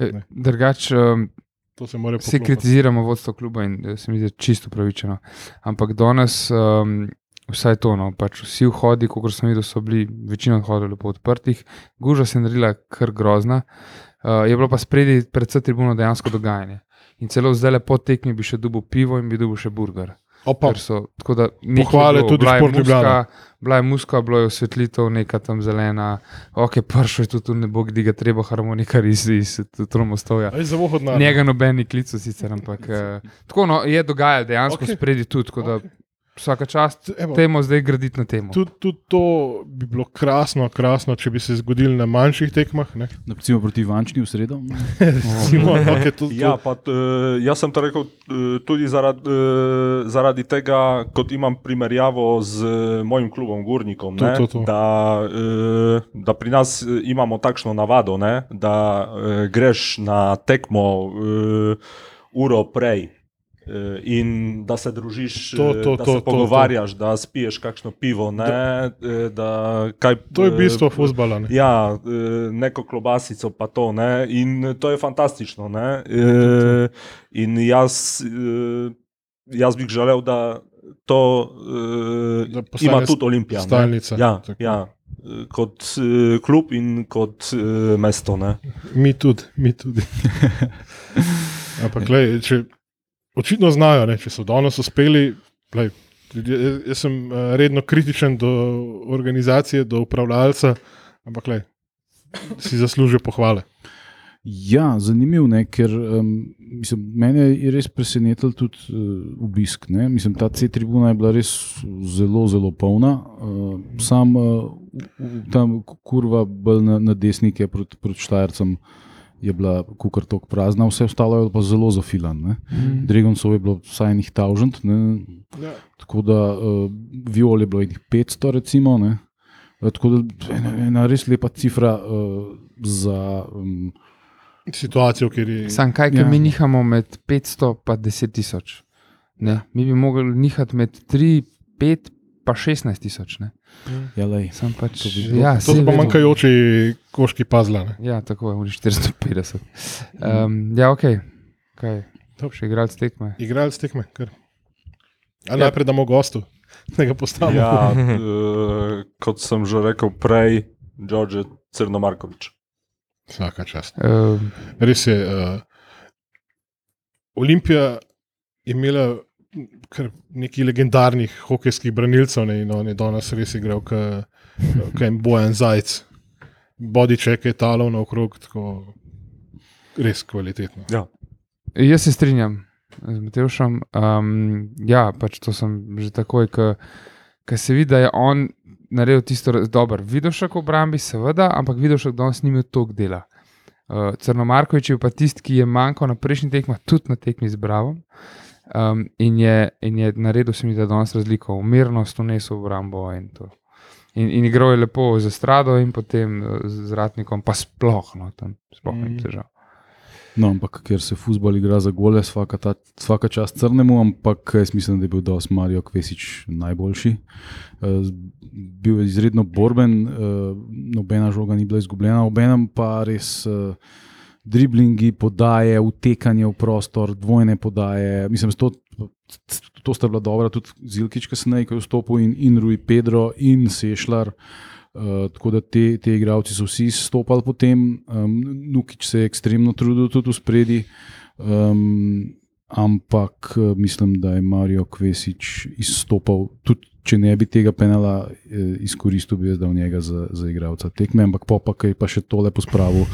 Ne. 0.01 0.23
Drugače, 0.31 0.97
um, 0.97 1.31
To 1.75 1.87
se 1.87 1.99
mora 1.99 2.17
vsi 2.21 2.27
poklopiti. 2.27 2.47
kritiziramo 2.47 3.03
vodstvo 3.03 3.33
kluba 3.33 3.65
in 3.65 3.75
eh, 3.87 3.97
se 3.97 4.13
mi 4.13 4.19
zdi 4.19 4.31
čisto 4.37 4.71
pravičeno. 4.71 5.17
Ampak 5.67 5.93
danes, 5.99 6.51
um, 6.51 7.09
vsaj 7.49 7.81
to, 7.83 7.97
no, 7.97 8.13
pač 8.13 8.43
vsi 8.45 8.69
vhodi, 8.69 9.09
kot 9.09 9.33
sem 9.35 9.49
videl, 9.49 9.65
so 9.67 9.81
bili 9.81 10.05
večino 10.29 10.61
vhodov 10.61 10.93
lepo 10.93 11.09
odprtih, 11.11 11.65
guža 11.99 12.25
se 12.29 12.39
je 12.39 12.43
naredila 12.45 12.75
kar 12.93 13.11
grozna. 13.17 13.63
Uh, 13.65 14.10
je 14.23 14.57
bilo 14.57 14.69
pa 14.69 14.79
spredi 14.79 15.23
predvsem 15.33 15.63
tribuno 15.63 15.95
dejansko 15.95 16.31
dogajanje. 16.31 16.81
In 17.21 17.29
celo 17.29 17.53
zdaj 17.55 17.71
lepo 17.71 17.99
tekmi 17.99 18.33
bi 18.33 18.43
še 18.43 18.57
dubil 18.57 18.83
pivo 18.83 19.19
in 19.21 19.29
bi 19.29 19.39
dubil 19.41 19.57
še 19.57 19.71
burger. 19.71 20.15
So, 20.77 21.07
tako 21.21 21.35
da 21.35 21.49
Pohvale 21.77 22.23
tudi 22.29 22.39
bila 23.61 23.77
je 23.77 23.83
muska. 23.83 24.23
Bila 24.23 24.39
je 24.39 24.47
osvetlitev, 24.47 25.11
neka 25.11 25.39
tam 25.39 25.61
zelena, 25.63 26.19
ok, 26.55 26.81
pršo 26.89 27.23
je 27.23 27.27
tudi 27.27 27.59
ne 27.61 27.67
bo, 27.69 27.85
kdi 27.85 28.03
ga 28.03 28.13
treba 28.13 28.43
harmonikar 28.43 29.05
iz, 29.05 29.29
iz 29.29 29.61
Tromostovja. 29.91 30.51
Njega 31.19 31.45
noben 31.45 31.77
ni 31.77 31.85
klical, 31.85 32.21
sicer, 32.21 32.53
ampak 32.53 32.81
uh, 32.89 33.33
tako 33.47 33.67
no, 33.67 33.83
je 33.85 34.03
dogajalo 34.03 34.49
dejansko 34.49 34.85
okay. 34.85 34.97
spredi 34.97 35.25
tudi, 35.25 35.47
tako 35.53 35.63
da 35.63 35.81
Okay. 35.81 36.00
Vsaka 36.41 36.65
čast 36.67 37.11
Evo. 37.19 37.35
temu 37.37 37.61
zdaj 37.63 37.81
graditi 37.81 38.21
na 38.21 38.25
temo. 38.25 38.53
Tudi, 38.53 38.71
tudi 38.81 38.99
to 39.09 39.21
bi 39.67 39.87
bilo 39.87 40.05
krasno, 40.05 40.69
krasno, 40.69 41.17
če 41.17 41.31
bi 41.31 41.41
se 41.41 41.57
zgodilo 41.61 41.93
na 41.95 42.07
manjših 42.07 42.53
tekmah. 42.53 42.97
ne. 42.97 43.09
Recimo 43.29 43.61
proti 43.61 43.85
Vančni 43.85 44.23
v 44.23 44.27
sredo. 44.27 44.61
Recimo, 45.01 45.77
okay, 45.77 46.11
tudi, 46.11 46.41
Ja, 46.41 46.57
pa, 46.57 46.75
t, 46.75 46.91
jaz 47.45 47.61
sem 47.61 47.73
to 47.73 47.85
rekel 47.85 48.07
eh, 48.09 48.59
tudi 48.65 48.89
zaradi, 48.89 49.21
eh, 49.27 50.09
zaradi 50.09 50.45
tega, 50.45 51.05
kot 51.13 51.33
imam 51.33 51.59
primerjavo 51.61 52.41
z 52.43 52.65
eh, 52.65 53.05
mojim 53.05 53.29
klubom 53.31 53.65
Gurnikom. 53.65 54.17
To, 54.17 54.25
ne, 54.25 54.37
to, 54.37 54.47
to. 54.47 54.65
Da, 54.65 54.83
eh, 55.29 56.01
da 56.15 56.35
pri 56.35 56.51
nas 56.51 56.81
eh, 56.83 57.01
imamo 57.05 57.39
takšno 57.39 57.75
navado, 57.75 58.17
ne, 58.17 58.43
da 58.51 58.75
eh, 59.05 59.49
greš 59.53 59.99
na 59.99 60.37
tekmo 60.37 60.85
eh, 61.11 61.77
uro 62.33 62.65
prej. 62.73 63.20
Eh, 63.71 64.01
In 64.05 64.29
da 64.67 64.77
se 64.77 64.91
družiš, 64.91 65.51
To, 65.51 65.71
eh, 65.71 65.83
to, 65.83 65.91
da 65.93 66.05
to, 66.05 66.05
se 66.07 66.13
to, 66.13 66.21
to. 66.21 66.25
pogovarjaš, 66.27 66.91
da 66.93 67.17
spiješ 67.17 67.59
kakšno 67.59 67.91
pivo. 67.93 68.31
Ne, 68.33 68.45
eh, 68.45 69.29
da, 69.31 69.51
kaj, 69.99 70.17
to 70.33 70.45
je 70.45 70.51
eh, 70.51 70.57
bistvo 70.57 70.91
futbola. 70.91 71.39
ne. 71.39 71.49
Ja, 71.51 71.73
eh, 71.97 72.09
neko 72.53 72.85
klobasico, 72.85 73.51
pa 73.51 73.67
to. 73.67 73.93
Ne? 73.93 74.27
In 74.31 74.49
to 74.75 74.91
je 74.91 74.99
fantastično. 74.99 75.69
Ne? 75.69 76.03
Eh, 76.03 76.89
In 77.33 77.59
jaz, 77.59 78.21
eh, 78.21 78.91
jaz 79.49 79.77
bi 79.77 79.87
želel, 79.87 80.21
da 80.21 80.61
to 81.07 81.51
Da 82.47 82.59
eh, 82.59 82.65
ima 82.81 83.01
tudi 83.01 83.25
Olimpija. 83.25 83.61
ne. 83.61 83.67
stalnica. 83.67 84.17
Ja, 84.17 84.41
Tako. 84.41 84.63
ja. 84.63 84.87
eh, 85.21 85.47
Kot 85.49 85.83
eh, 85.97 86.39
klub 86.41 86.73
in 86.73 87.05
kot 87.05 87.45
eh, 87.53 87.57
mesto. 87.97 88.37
Ne? 88.37 88.57
Mi 88.95 89.13
tudi, 89.13 89.43
mi 89.57 89.73
tudi. 89.73 90.01
Ampak, 91.85 92.09
lej, 92.09 92.41
če, 92.41 92.65
očitno 93.41 93.71
znajo, 93.75 94.07
ne, 94.11 94.19
če 94.21 94.33
so 94.33 94.45
danes 94.47 94.79
uspeli. 94.83 95.33
Lej, 95.77 95.91
jaz, 96.35 97.03
sem 97.03 97.17
eh, 97.31 97.57
redno 97.61 97.83
kritičen 97.83 98.37
do 98.41 98.51
organizacije, 99.11 99.85
do 99.85 100.05
upravljalca, 100.07 100.75
ampak 101.27 101.51
lej, 101.51 101.65
si 102.59 102.79
zaslužijo 102.81 103.23
pohvale. 103.25 103.67
Ja, 104.43 104.95
zanimiv 104.99 105.45
je, 105.53 105.65
ker 105.69 105.93
um, 105.93 106.29
mislim, 106.81 107.01
mene 107.13 107.43
je 107.51 107.71
res 107.75 107.91
presenetil 107.93 108.55
tudi 108.57 108.79
uh, 108.89 109.43
obisk. 109.45 109.85
Ne? 109.93 110.09
Mislim, 110.09 110.33
ta 110.35 110.49
C-tribuna 110.49 111.11
je 111.11 111.19
bila 111.19 111.33
res 111.37 111.51
zelo, 112.09 112.47
zelo 112.49 112.71
polna. 112.73 113.19
Uh, 113.21 113.75
sam 114.01 114.33
uh, 114.41 114.71
tam 115.53 115.83
kurva 115.85 116.47
bolj 116.49 116.81
na, 116.87 116.97
na 117.11 117.15
desni, 117.15 117.53
ki 117.53 117.67
je 117.67 117.69
proti, 117.69 118.01
proti 118.01 118.25
Štajercem, 118.25 118.79
je 119.41 119.53
bila 119.53 119.83
kukar 119.99 120.25
tok 120.25 120.47
prazna, 120.47 120.87
vse 120.87 121.05
ostalo 121.05 121.43
je 121.45 121.51
pa 121.53 121.63
zelo 121.63 121.91
zafilan. 121.91 122.37
Ne? 122.41 122.57
Mm. 122.71 123.07
Dregoncov 123.07 123.53
je 123.53 123.59
bilo 123.59 123.79
vsaj 123.85 124.11
enih 124.13 124.31
tavžent, 124.31 124.83
ne? 124.85 125.19
Ja. 125.61 125.73
tako 125.99 126.23
da 126.23 126.55
uh, 126.55 126.91
viol 127.29 127.61
je 127.61 127.67
bilo 127.67 127.83
enih 127.83 127.99
500, 128.13 128.51
recimo. 128.51 128.99
Ne? 128.99 129.19
Uh, 129.81 129.91
tako 129.91 130.11
da 130.11 130.55
ena, 130.55 130.75
ena 130.87 131.07
res 131.07 131.27
lepa 131.27 131.49
cifra 131.49 131.97
uh, 131.97 132.47
za. 132.85 133.45
Um, 133.55 133.93
Situacijo, 134.73 135.31
kjer 135.31 135.49
je. 135.49 135.71
Sam 135.71 135.93
kaj, 135.93 136.11
Ja. 136.15 136.29
mi 136.29 136.39
nihamo 136.39 136.83
med 136.83 137.19
500 137.27 137.75
in 137.97 138.03
10 138.03 138.33
tisoč. 138.33 138.83
Ne, 139.41 139.61
Mi 139.73 139.85
bi 139.85 139.95
mogli 139.95 140.25
nihati 140.25 140.77
med 140.77 140.91
3, 141.09 141.43
5 141.81 142.11
pa 142.45 142.53
16 142.53 142.99
tisoč. 142.99 143.39
ne. 143.39 143.51
ja, 144.17 144.27
Sam 144.53 144.73
pač, 144.73 145.03
To 145.03 145.09
bi 145.09 145.23
bilo- 145.25 145.41
ja, 145.41 145.55
To 145.57 145.73
so 145.73 145.85
pa 145.85 145.93
manjkajoči 145.93 146.51
koški 147.11 147.45
pazla. 147.45 147.97
Ja, 147.99 148.21
tako 148.21 148.51
je, 148.51 148.57
uri 148.57 148.71
450. 148.71 149.61
Um, 150.17 150.77
ja, 150.77 150.91
ok. 150.91 151.05
Kaj? 151.75 152.03
Dobro. 152.39 152.57
Še 152.57 152.67
igralec 152.67 152.97
tekme. 152.97 153.35
Igralec 153.39 153.77
tekme. 153.79 154.05
Kar. 154.13 154.31
A 155.47 155.53
Ja. 155.53 155.57
najprej 155.59 155.85
damo 155.85 156.05
gostu, 156.05 156.43
da 156.97 157.05
ga 157.05 157.15
postavimo. 157.15 157.61
Ja, 157.61 157.93
eh, 157.93 159.05
kot 159.19 159.41
sem 159.41 159.65
že 159.65 159.81
rekel 159.81 160.11
prej, 160.11 160.65
Đorđe 160.99 161.45
Crnomarkovič. 161.73 162.51
Vsaka 163.27 163.65
čast. 163.65 163.95
Um, 163.97 164.51
Res 164.79 165.07
je. 165.07 165.17
Uh, 165.17 165.61
Olimpija 167.35 167.99
je 168.65 168.73
imela 168.73 169.17
kar 169.91 170.11
nekaj 170.31 170.65
legendarnih 170.65 171.33
hokejskih 171.49 171.93
branilcev 171.93 172.47
ne, 172.47 172.61
in 172.63 172.71
on 172.75 172.89
je 172.89 172.95
danes 172.95 173.33
res 173.37 173.55
igral, 173.59 173.83
kot 173.83 175.03
je 175.03 175.11
Bojan 175.23 175.55
Zajc. 175.55 176.01
Bodiček 176.81 177.45
je 177.45 177.53
talov 177.53 177.91
naokrog, 177.93 178.39
tako 178.41 178.95
res 180.01 180.23
kvalitetno. 180.25 180.87
Ja. 180.91 181.05
Jaz 181.75 182.07
se 182.07 182.13
strinjam 182.13 182.63
z 183.03 183.19
Matevšem. 183.21 183.81
Um, 183.95 184.31
ja, 184.87 185.11
pač 185.13 185.39
to 185.45 185.53
sem 185.53 185.99
že 185.99 186.11
takoj, 186.15 186.49
ko 186.51 187.57
se 187.57 187.75
vidi, 187.75 187.91
da 187.93 188.07
je 188.07 188.11
on 188.15 188.49
naredil 188.91 189.23
tisto 189.23 189.53
dobro. 189.67 190.03
Vidošek 190.03 190.55
v 190.55 190.63
obrambi, 190.63 190.99
seveda, 190.99 191.51
ampak 191.55 191.79
Vidošek 191.79 192.17
danes 192.17 192.43
ni 192.43 192.51
imel 192.51 192.67
toliko 192.67 192.97
dela. 192.97 193.25
Uh, 193.91 194.15
Crnomarkovič 194.15 194.91
je 194.91 194.99
pa 194.99 195.11
tisti, 195.11 195.43
ki 195.43 195.63
je 195.63 195.67
manjkal 195.67 196.11
na 196.11 196.15
prejšnjih 196.15 196.53
tekmah, 196.53 196.79
tudi 196.87 197.11
na 197.11 197.19
tekmi 197.19 197.51
z 197.51 197.59
Bravom. 197.59 198.01
Um, 198.75 199.09
in, 199.19 199.39
je, 199.39 199.69
in 199.81 199.99
je 199.99 200.13
naredil 200.17 200.53
se 200.53 200.67
mi, 200.67 200.75
da 200.75 200.87
danes 200.87 201.15
razliko, 201.15 201.55
umirnost, 201.55 202.19
vnesel 202.19 202.57
v 202.57 202.61
obrambo 202.61 203.09
in 203.13 203.29
to. 203.35 203.49
In, 204.15 204.31
in 204.31 204.45
igral 204.45 204.71
je 204.71 204.77
lepo 204.77 205.19
za 205.21 205.31
strado, 205.31 205.79
in 205.79 205.93
potem 205.93 206.43
eh, 206.43 206.59
z 206.67 206.93
ratnikom, 206.93 207.43
pa 207.43 207.55
sploh, 207.55 208.15
no, 208.15 208.31
tam 208.37 208.55
sploh 208.75 208.95
mm. 208.95 209.09
Ni 209.09 209.23
težav. 209.23 209.49
No, 210.39 210.53
ampak 210.55 210.81
ker 210.87 211.03
se 211.03 211.17
futbol 211.19 211.57
igra 211.59 211.81
za 211.83 211.91
gole, 211.91 212.23
svaka, 212.23 212.59
ta, 212.59 212.75
svaka 212.99 213.29
čast 213.29 213.59
crnemu, 213.59 213.99
ampak 214.01 214.55
jaz 214.55 214.71
mislim, 214.75 215.01
da 215.01 215.05
je 215.05 215.13
bil 215.13 215.25
dos 215.27 215.51
Marijo 215.51 215.83
Kvesič 215.83 216.45
najboljši. 216.47 217.17
Uh, 217.81 218.07
bil 218.53 219.01
je 219.01 219.09
izredno 219.11 219.43
borben, 219.43 220.07
uh, 220.07 220.15
nobena 220.95 221.33
žoga 221.35 221.59
ni 221.59 221.67
bila 221.67 221.83
izgubljena, 221.83 222.23
obenem 222.25 222.69
pa 222.69 223.03
res 223.07 223.43
uh, 223.47 223.75
driblingi, 224.45 225.13
podaje, 225.13 225.81
utekanje 225.81 226.47
v 226.47 226.53
prostor, 226.57 227.15
dvojne 227.15 227.57
podaje. 227.57 228.29
Mislim, 228.29 228.53
to, 228.53 228.73
to 229.83 229.95
sta 229.95 230.09
bila 230.09 230.21
dobra, 230.21 230.49
tudi 230.49 230.73
Zilkič, 230.81 231.29
kasneje, 231.31 231.69
ko 231.69 231.77
je 231.77 231.85
vstopil, 231.85 232.19
in, 232.25 232.35
in 232.39 232.59
Rui 232.59 232.79
Pedro 232.79 233.31
in 233.37 233.69
Sešljar. 233.71 234.33
Uh, 234.91 235.31
tako 235.31 235.53
da 235.55 235.61
te, 235.63 236.01
te 236.03 236.17
igravci 236.17 236.51
so 236.51 236.65
vsi 236.67 236.89
stopili 236.91 237.45
potem, 237.47 238.03
um, 238.11 238.33
Nukič 238.75 239.07
se 239.07 239.21
je 239.23 239.29
ekstremno 239.31 239.73
trudil 239.73 240.09
tudi 240.11 240.33
v 240.33 240.35
spredi. 240.35 240.79
Um, 241.39 242.41
ampak 242.71 243.55
eh, 243.57 243.75
mislim, 243.77 244.21
da 244.21 244.35
je 244.35 244.43
Marijo 244.43 244.85
Kvesič 244.85 245.67
izstopal. 245.79 246.49
Tudi 246.63 246.87
če 247.03 247.19
ne 247.19 247.33
bi 247.37 247.47
tega 247.49 247.73
penala 247.73 248.29
eh, 248.29 248.77
izkoristil, 248.87 249.41
bi 249.41 249.51
jaz 249.51 249.59
dal 249.59 249.75
njega 249.75 250.01
za, 250.01 250.29
za 250.31 250.51
igralca 250.51 250.91
tekme, 250.91 251.25
ampak 251.27 251.47
pa, 251.49 251.75
ki 251.75 251.93
je 251.93 251.99
pa 251.99 252.09
še 252.11 252.23
tole 252.23 252.53
pospravil, 252.55 253.07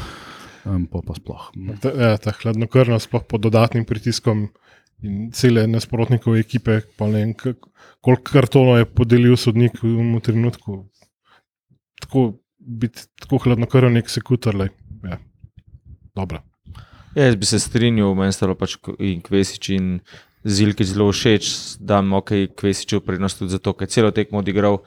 um, 0.67 0.85
pa, 0.91 1.01
pa 1.05 1.15
sploh. 1.17 1.49
Ta, 1.81 1.93
ja, 1.95 2.17
ta 2.21 2.33
hladnokrvnost, 2.35 3.07
sploh 3.09 3.23
pod 3.29 3.45
dodatnim 3.47 3.85
pritiskom 3.87 4.47
in 5.05 5.29
cele 5.35 5.67
nasprotnikove 5.69 6.41
ekipe, 6.41 6.81
pa 6.97 7.07
ne 7.11 7.23
vem, 7.23 7.33
koliko 8.01 8.31
kartonov 8.31 8.79
je 8.81 8.89
podelil 8.89 9.37
sodnik 9.37 9.79
v 9.83 9.95
tem 9.95 10.19
trenutku. 10.29 10.81
Tako 12.01 12.27
biti 12.57 13.07
tako 13.21 13.41
hladnokrven, 13.45 13.93
nek 13.97 14.09
sekutor. 14.09 14.55
lej, 14.55 14.69
Ja. 15.03 15.17
Dobro. 16.15 16.41
Ja, 17.15 17.25
jaz 17.25 17.35
bi 17.35 17.45
se 17.45 17.59
strinjal, 17.59 18.13
meni 18.17 18.33
sta 18.33 18.49
pač 18.55 18.75
in 18.99 19.21
Kvesič 19.21 19.69
in 19.73 19.99
Zilki 20.47 20.85
zelo 20.85 21.09
všeč, 21.11 21.77
da 21.79 21.99
imam 21.99 22.19
ok, 22.21 22.31
Kvesičev 22.57 23.01
prednost 23.05 23.39
tudi 23.39 23.51
zato, 23.51 23.73
ker 23.73 23.89
celo 23.89 24.11
tekmo 24.11 24.39
odigral. 24.39 24.79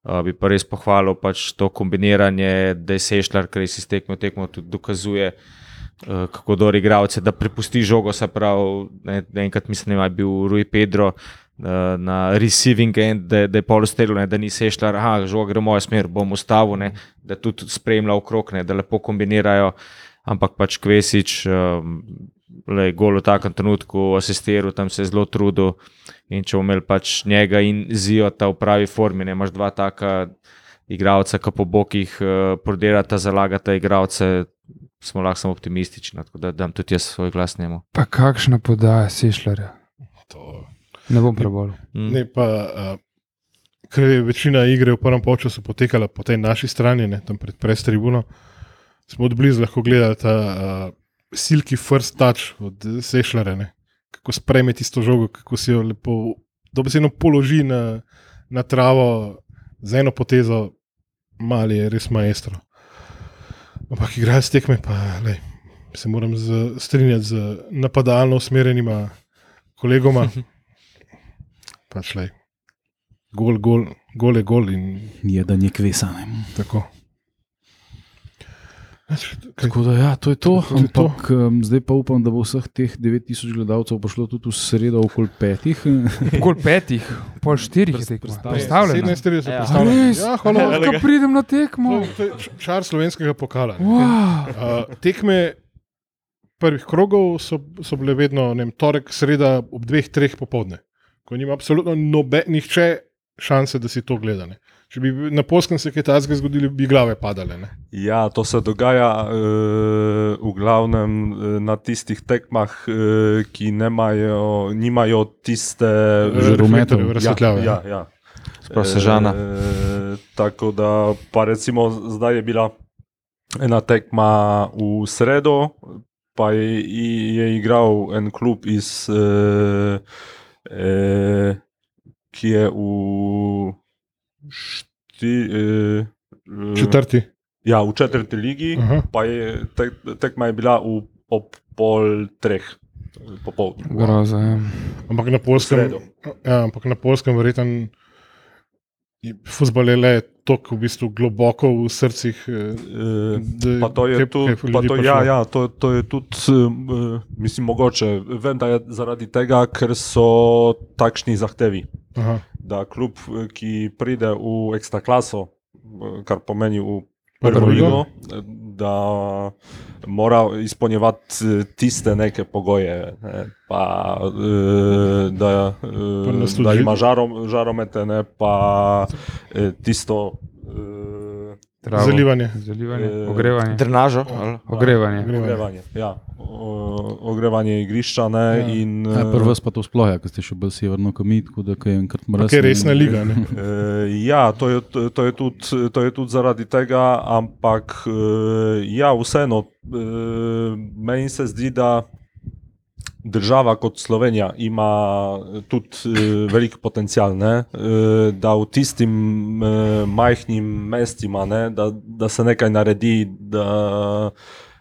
Uh, 0.00 0.22
bi 0.24 0.32
pa 0.32 0.48
res 0.48 0.64
pohvalil 0.64 1.12
pač 1.20 1.50
to 1.52 1.68
kombiniranje, 1.68 2.72
da 2.72 2.96
je 2.96 3.02
Sešljar, 3.04 3.50
ker 3.52 3.66
si 3.68 3.84
tekmo 3.84 4.16
tekmo 4.16 4.46
tudi 4.48 4.72
dokazuje, 4.72 5.26
uh, 5.34 6.24
kako 6.32 6.56
dobro 6.56 6.80
igralce, 6.80 7.20
da 7.20 7.34
prepusti 7.36 7.82
žogo, 7.84 8.12
se 8.16 8.28
pravi, 8.28 8.88
ne, 9.04 9.20
enkrat 9.44 9.68
mislim, 9.68 9.98
da 9.98 10.08
je 10.08 10.16
bil 10.22 10.48
Rui 10.48 10.64
Pedro. 10.64 11.12
uh, 11.12 12.00
Na 12.00 12.38
receiving 12.40 12.96
end, 12.98 13.26
da, 13.28 13.44
da 13.46 13.60
je 13.60 13.66
pol 13.68 13.84
ustrelil, 13.84 14.16
ne, 14.16 14.24
da 14.26 14.38
ni 14.40 14.48
sešljal, 14.48 14.96
da 14.96 15.26
žoga 15.28 15.52
gre 15.52 15.60
v 15.60 15.68
mojo 15.68 15.80
smer, 15.84 16.08
bom 16.08 16.32
ustavil, 16.32 16.80
ne, 16.80 16.94
da 17.20 17.36
tudi 17.36 17.68
spremlja 17.68 18.16
okrog, 18.16 18.54
ne, 18.56 18.64
da 18.64 18.74
lepo 18.74 18.98
kombinirajo 19.04 19.74
ampak 20.24 20.56
pač 20.58 20.78
Kvesič, 20.82 21.46
um, 21.46 22.00
le, 22.68 22.90
gol 22.92 23.20
v 23.20 23.24
takem 23.24 23.54
trenutku, 23.56 24.14
asistiral, 24.18 24.74
tam 24.76 24.90
se 24.90 25.02
je 25.02 25.10
zelo 25.10 25.26
trudil. 25.26 25.76
In 26.30 26.44
če 26.46 26.60
imeli 26.60 26.84
pač 26.86 27.24
njega 27.26 27.62
in 27.64 27.88
Zijota 27.90 28.50
v 28.50 28.58
pravi 28.60 28.86
formi, 28.90 29.26
ne 29.26 29.34
imaš 29.34 29.54
dva 29.54 29.70
taka 29.74 30.30
igralca, 30.90 31.38
ki 31.38 31.52
po 31.54 31.66
bokih 31.66 32.16
uh, 32.20 32.54
prodirata, 32.62 33.18
zalagata 33.18 33.74
igralce, 33.78 34.46
smo 35.00 35.22
lahko 35.22 35.40
samo 35.40 35.52
optimistični, 35.52 36.22
tako 36.24 36.38
da 36.38 36.52
dam 36.52 36.72
tudi 36.72 36.94
jaz 36.94 37.02
svoj 37.02 37.30
glas 37.30 37.58
njemu. 37.58 37.82
Pa 37.92 38.04
kakšna 38.04 38.58
podaja 38.58 39.08
Sešljarja. 39.10 39.72
To. 40.30 40.66
Ne 41.10 41.20
bom 41.20 41.34
prebolel. 41.36 41.74
Mm. 41.94 42.10
Ne, 42.14 42.24
pa, 42.30 42.46
uh, 42.46 42.98
ker 43.90 44.04
je 44.04 44.22
večina 44.22 44.64
igre 44.70 44.94
v 44.94 45.00
prvem 45.02 45.22
času 45.38 45.62
potekala 45.62 46.08
po 46.08 46.22
tej 46.22 46.38
naši 46.38 46.68
strani, 46.68 47.06
ne, 47.06 47.20
tam 47.26 47.38
pred 47.38 47.58
prestribuno, 47.58 48.22
smo 49.12 49.24
od 49.24 49.34
blizu 49.34 49.60
lahko 49.60 49.82
gledali 49.82 50.16
ta 50.16 50.34
uh, 50.36 50.94
silki 51.34 51.76
first 51.76 52.18
touch 52.18 52.40
od 52.58 52.84
Sešljara, 53.02 53.54
ne, 53.56 53.72
kako 54.10 54.32
sprejme 54.32 54.72
tisto 54.72 55.02
žogo, 55.02 55.28
kako 55.28 55.56
si 55.56 55.70
jo 55.70 55.82
lepo, 55.82 56.34
dobesedno 56.72 57.10
položi 57.10 57.62
na, 57.62 58.00
na 58.50 58.62
travo 58.62 59.38
z 59.82 59.94
eno 59.94 60.10
potezo, 60.10 60.70
mali 61.38 61.76
je 61.76 61.88
res 61.88 62.10
maestro. 62.10 62.58
Ampak 63.90 64.18
igrajo 64.18 64.42
s 64.42 64.50
tekme, 64.50 64.78
pa 64.82 65.18
lej, 65.24 65.40
se 65.94 66.08
moram 66.08 66.36
z, 66.36 66.74
strinjati 66.78 67.24
z 67.24 67.56
napadalno 67.70 68.36
usmerjenima 68.36 69.08
kolegoma. 69.74 70.28
pač 71.92 72.14
le. 72.14 72.30
Gol, 73.34 73.58
gol, 73.58 73.86
gol 74.14 74.38
je 74.38 74.42
gol 74.42 74.70
in 74.74 74.86
Je 75.22 75.44
da 75.44 75.54
je 75.54 75.70
kvesane. 75.70 76.26
tako. 76.56 76.99
Tako 79.54 79.82
da, 79.82 79.92
ja, 79.98 80.10
to 80.16 80.30
je 80.30 80.36
to. 80.36 80.62
To 80.68 80.76
je 80.78 80.88
to. 80.88 81.04
Ampak 81.06 81.30
um, 81.30 81.64
zdaj 81.64 81.80
pa 81.80 81.94
upam, 81.94 82.22
da 82.22 82.30
bo 82.30 82.44
vseh 82.44 82.66
teh 82.68 82.92
9000 82.94 83.54
gledalcev 83.54 83.98
prišlo 83.98 84.26
tudi 84.30 84.48
v 84.48 84.54
sredo 84.54 85.02
okoli 85.02 85.28
petih. 85.38 85.80
Pol 86.42 86.54
petih, 86.54 87.02
pol 87.42 87.58
štirih 87.58 87.98
je 87.98 88.06
tekmo. 88.06 88.36
Predstavljeno. 88.44 89.08
17:30 89.08 89.50
Ja. 89.50 89.58
predstavljeno. 89.64 90.06
Res? 90.08 90.20
Ja, 90.20 90.36
hvala. 90.36 90.78
Ko 90.78 90.92
pridem 91.02 91.32
na 91.34 91.42
tekmo. 91.42 92.02
Čar 92.58 92.84
slovenskega 92.86 93.34
pokala. 93.34 93.76
ne. 93.78 93.84
Wow. 93.84 94.86
Uh, 94.86 94.94
tekme 95.02 95.54
prvih 96.60 96.84
krogov 96.84 97.38
so, 97.40 97.58
so 97.82 97.96
bile 97.96 98.14
vedno 98.14 98.50
vem, 98.54 98.70
torek, 98.70 99.08
sreda 99.12 99.58
ob 99.64 99.86
dveh, 99.88 100.08
treh 100.12 100.36
popovdne, 100.36 100.82
ko 101.24 101.36
nima 101.40 101.56
absolutno 101.56 101.94
nobe, 101.96 102.44
nihče 102.46 102.98
šanse, 103.40 103.78
da 103.80 103.88
si 103.88 104.02
to 104.04 104.18
gleda. 104.20 104.46
Ne. 104.46 104.58
Če 104.90 104.98
bi 104.98 105.10
na 105.30 105.44
polskem 105.46 105.78
se 105.78 105.92
kaj 105.94 106.02
takega 106.08 106.36
zgodilo, 106.40 106.68
bi 106.74 106.88
glave 106.90 107.14
padale. 107.14 107.54
Ne. 107.60 107.68
Ja, 107.94 108.24
to 108.34 108.42
se 108.42 108.58
dogaja 108.58 109.10
uh, 109.22 110.40
v 110.42 110.54
glavnem 110.56 111.12
uh, 111.30 111.58
na 111.62 111.76
tistih 111.78 112.18
tekmah, 112.26 112.74
uh, 112.90 113.44
ki 113.54 113.70
nemajo, 113.70 114.72
nimajo 114.74 115.28
tiste 115.46 115.86
Reflektorjev, 115.86 116.48
Žarometov. 116.48 117.04
razsvetljave. 117.20 117.62
Ja, 117.68 117.76
ja. 117.86 118.02
Sprav 118.70 118.84
Sežana. 118.84 119.30
E, 119.34 120.16
tako 120.34 120.72
da, 120.72 121.14
pa 121.32 121.44
recimo 121.44 121.90
zdaj 121.90 122.36
je 122.36 122.42
bila 122.42 122.70
ena 123.60 123.80
tekma 123.80 124.66
v 124.74 125.06
sredo, 125.06 125.74
pa 126.36 126.52
je, 126.52 126.82
je 127.36 127.56
igral 127.56 128.14
en 128.16 128.30
klub 128.30 128.66
iz, 128.66 129.08
e, 129.10 129.98
e, 130.70 131.54
ki 132.30 132.48
je 132.48 132.68
v 132.70 133.74
šti, 134.48 135.34
e, 135.50 135.60
e, 136.48 136.76
Četrti. 136.76 137.22
Ja, 137.64 137.82
v 137.84 137.92
četrti 137.92 138.36
ligi, 138.36 138.76
Aha. 138.80 139.02
pa 139.12 139.24
je 139.28 139.68
tek, 139.76 139.92
tekma 140.16 140.48
je 140.48 140.56
bila 140.56 140.80
v, 140.80 141.04
ob 141.28 141.52
pol 141.76 142.24
treh 142.40 142.64
popoldne. 143.44 143.84
Groza. 143.90 144.38
Ja. 144.40 144.56
Ampak 145.12 145.28
na 145.28 145.40
polskem, 145.42 145.92
ja, 146.44 146.64
ampak 146.64 146.88
na 146.88 146.96
polskem 146.96 147.36
verjetno 147.36 147.92
futbol 149.46 149.84
je 149.86 149.96
le 149.96 150.12
tako 150.42 150.74
v 150.74 150.80
bistvu 150.80 151.08
globoko 151.10 151.68
v 151.76 151.88
srcih. 151.88 152.36
eh, 152.46 152.52
E, 152.52 153.38
da 153.38 153.80
Pa 153.80 153.88
to 153.90 154.06
je 154.06 154.16
kaj- 154.18 154.28
tudi, 154.28 154.54
kaj 154.56 154.72
pa 154.72 154.80
to, 154.82 154.94
ja, 154.98 155.18
ja, 155.22 155.44
to, 155.44 155.68
to 155.70 155.92
je 155.92 156.02
tudi, 156.04 156.36
um, 156.48 156.88
mislim, 157.36 157.66
mogoče. 157.66 158.08
Vem, 158.38 158.56
da 158.56 158.66
je 158.68 158.80
zaradi 158.88 159.26
tega, 159.28 159.66
ker 159.68 159.92
so 159.92 160.26
takšni 160.96 161.36
zahtevi, 161.36 161.84
Aha, 162.16 162.40
da 162.54 162.84
klub, 162.84 163.12
eh, 163.30 163.46
ki 163.48 163.70
pride 163.92 164.30
v 164.30 164.46
ekstra 164.74 165.00
klaso, 165.00 165.48
eh, 165.74 166.22
kar 166.24 166.40
pomeni 166.40 166.80
v 166.80 167.02
prvo 167.38 167.66
ligo. 167.68 168.04
Da 168.80 169.50
mora 170.06 170.48
izpolnjevati 170.62 171.34
eh, 171.44 171.64
tiste 171.76 172.16
neke 172.16 172.44
pogoje. 172.44 173.14
Ne, 173.22 173.44
pa, 173.68 174.16
eh, 174.24 175.30
da, 175.30 175.74
eh, 175.82 176.62
da 176.64 176.74
ima 176.74 176.96
žarom, 176.96 177.48
žaromete, 177.48 178.06
ne, 178.06 178.24
pa 178.38 179.06
tisto. 179.82 180.32
Travo. 181.80 182.04
Zalivanje. 182.04 182.50
Zalivanje. 182.56 183.04
Eh, 183.04 183.28
Ogrevanje. 183.28 183.74
Drenažo. 183.76 184.24
ali? 184.30 184.58
Ogrevanje. 184.68 185.20
Ogrevanje, 185.38 185.80
ja. 185.94 186.16
O, 186.38 187.18
ogrevanje 187.22 187.82
igrišča. 187.82 188.28
Ne, 188.28 188.38
Ja. 188.38 188.66
in, 188.68 189.06
Ja, 189.06 189.20
eh, 189.20 189.32
Prvo 189.32 189.48
vas 189.48 189.60
pa 189.60 189.70
to 189.70 189.82
sploh, 189.82 190.08
ja, 190.08 190.18
ker 190.18 190.28
ste 190.28 190.42
še 190.42 190.54
bolj 190.54 190.70
severno 190.70 191.12
kamit, 191.12 191.46
tako 191.46 191.62
da 191.62 191.72
je 191.72 191.96
enkrat 191.96 192.28
mraz. 192.28 192.50
Kaj 192.50 192.58
je 192.58 192.62
resna 192.62 192.92
liga. 192.92 193.24
Ne? 193.24 193.34
eh, 193.56 194.24
ja, 194.24 194.52
to 194.52 194.68
je, 194.68 194.80
to, 195.10 195.24
je 195.24 195.32
tudi, 195.32 195.56
to 195.90 196.02
je 196.02 196.10
tudi 196.10 196.30
zaradi 196.30 196.64
tega, 196.64 197.22
ampak 197.24 197.96
eh, 198.06 198.12
ja, 198.92 199.14
vseeno, 199.14 199.64
eh, 199.88 200.76
meni 200.96 201.28
se 201.28 201.46
zdi, 201.46 201.70
da 201.70 202.02
država 203.24 203.76
kot 203.76 203.98
Slovenija 203.98 204.52
ima 204.58 205.38
tudi 205.68 205.88
eh, 206.06 206.52
velik 206.52 206.78
potencial, 206.82 207.36
ne, 207.36 207.52
eh, 207.58 208.32
da 208.32 208.54
v 208.54 208.66
tistim 208.72 209.62
eh, 209.62 210.06
majhnim 210.06 210.64
mestima, 210.64 211.44
ne, 211.46 211.70
da, 211.70 211.90
da 211.94 212.28
se 212.28 212.44
nekaj 212.44 212.70
naredi. 212.70 213.28
Da, 213.40 214.30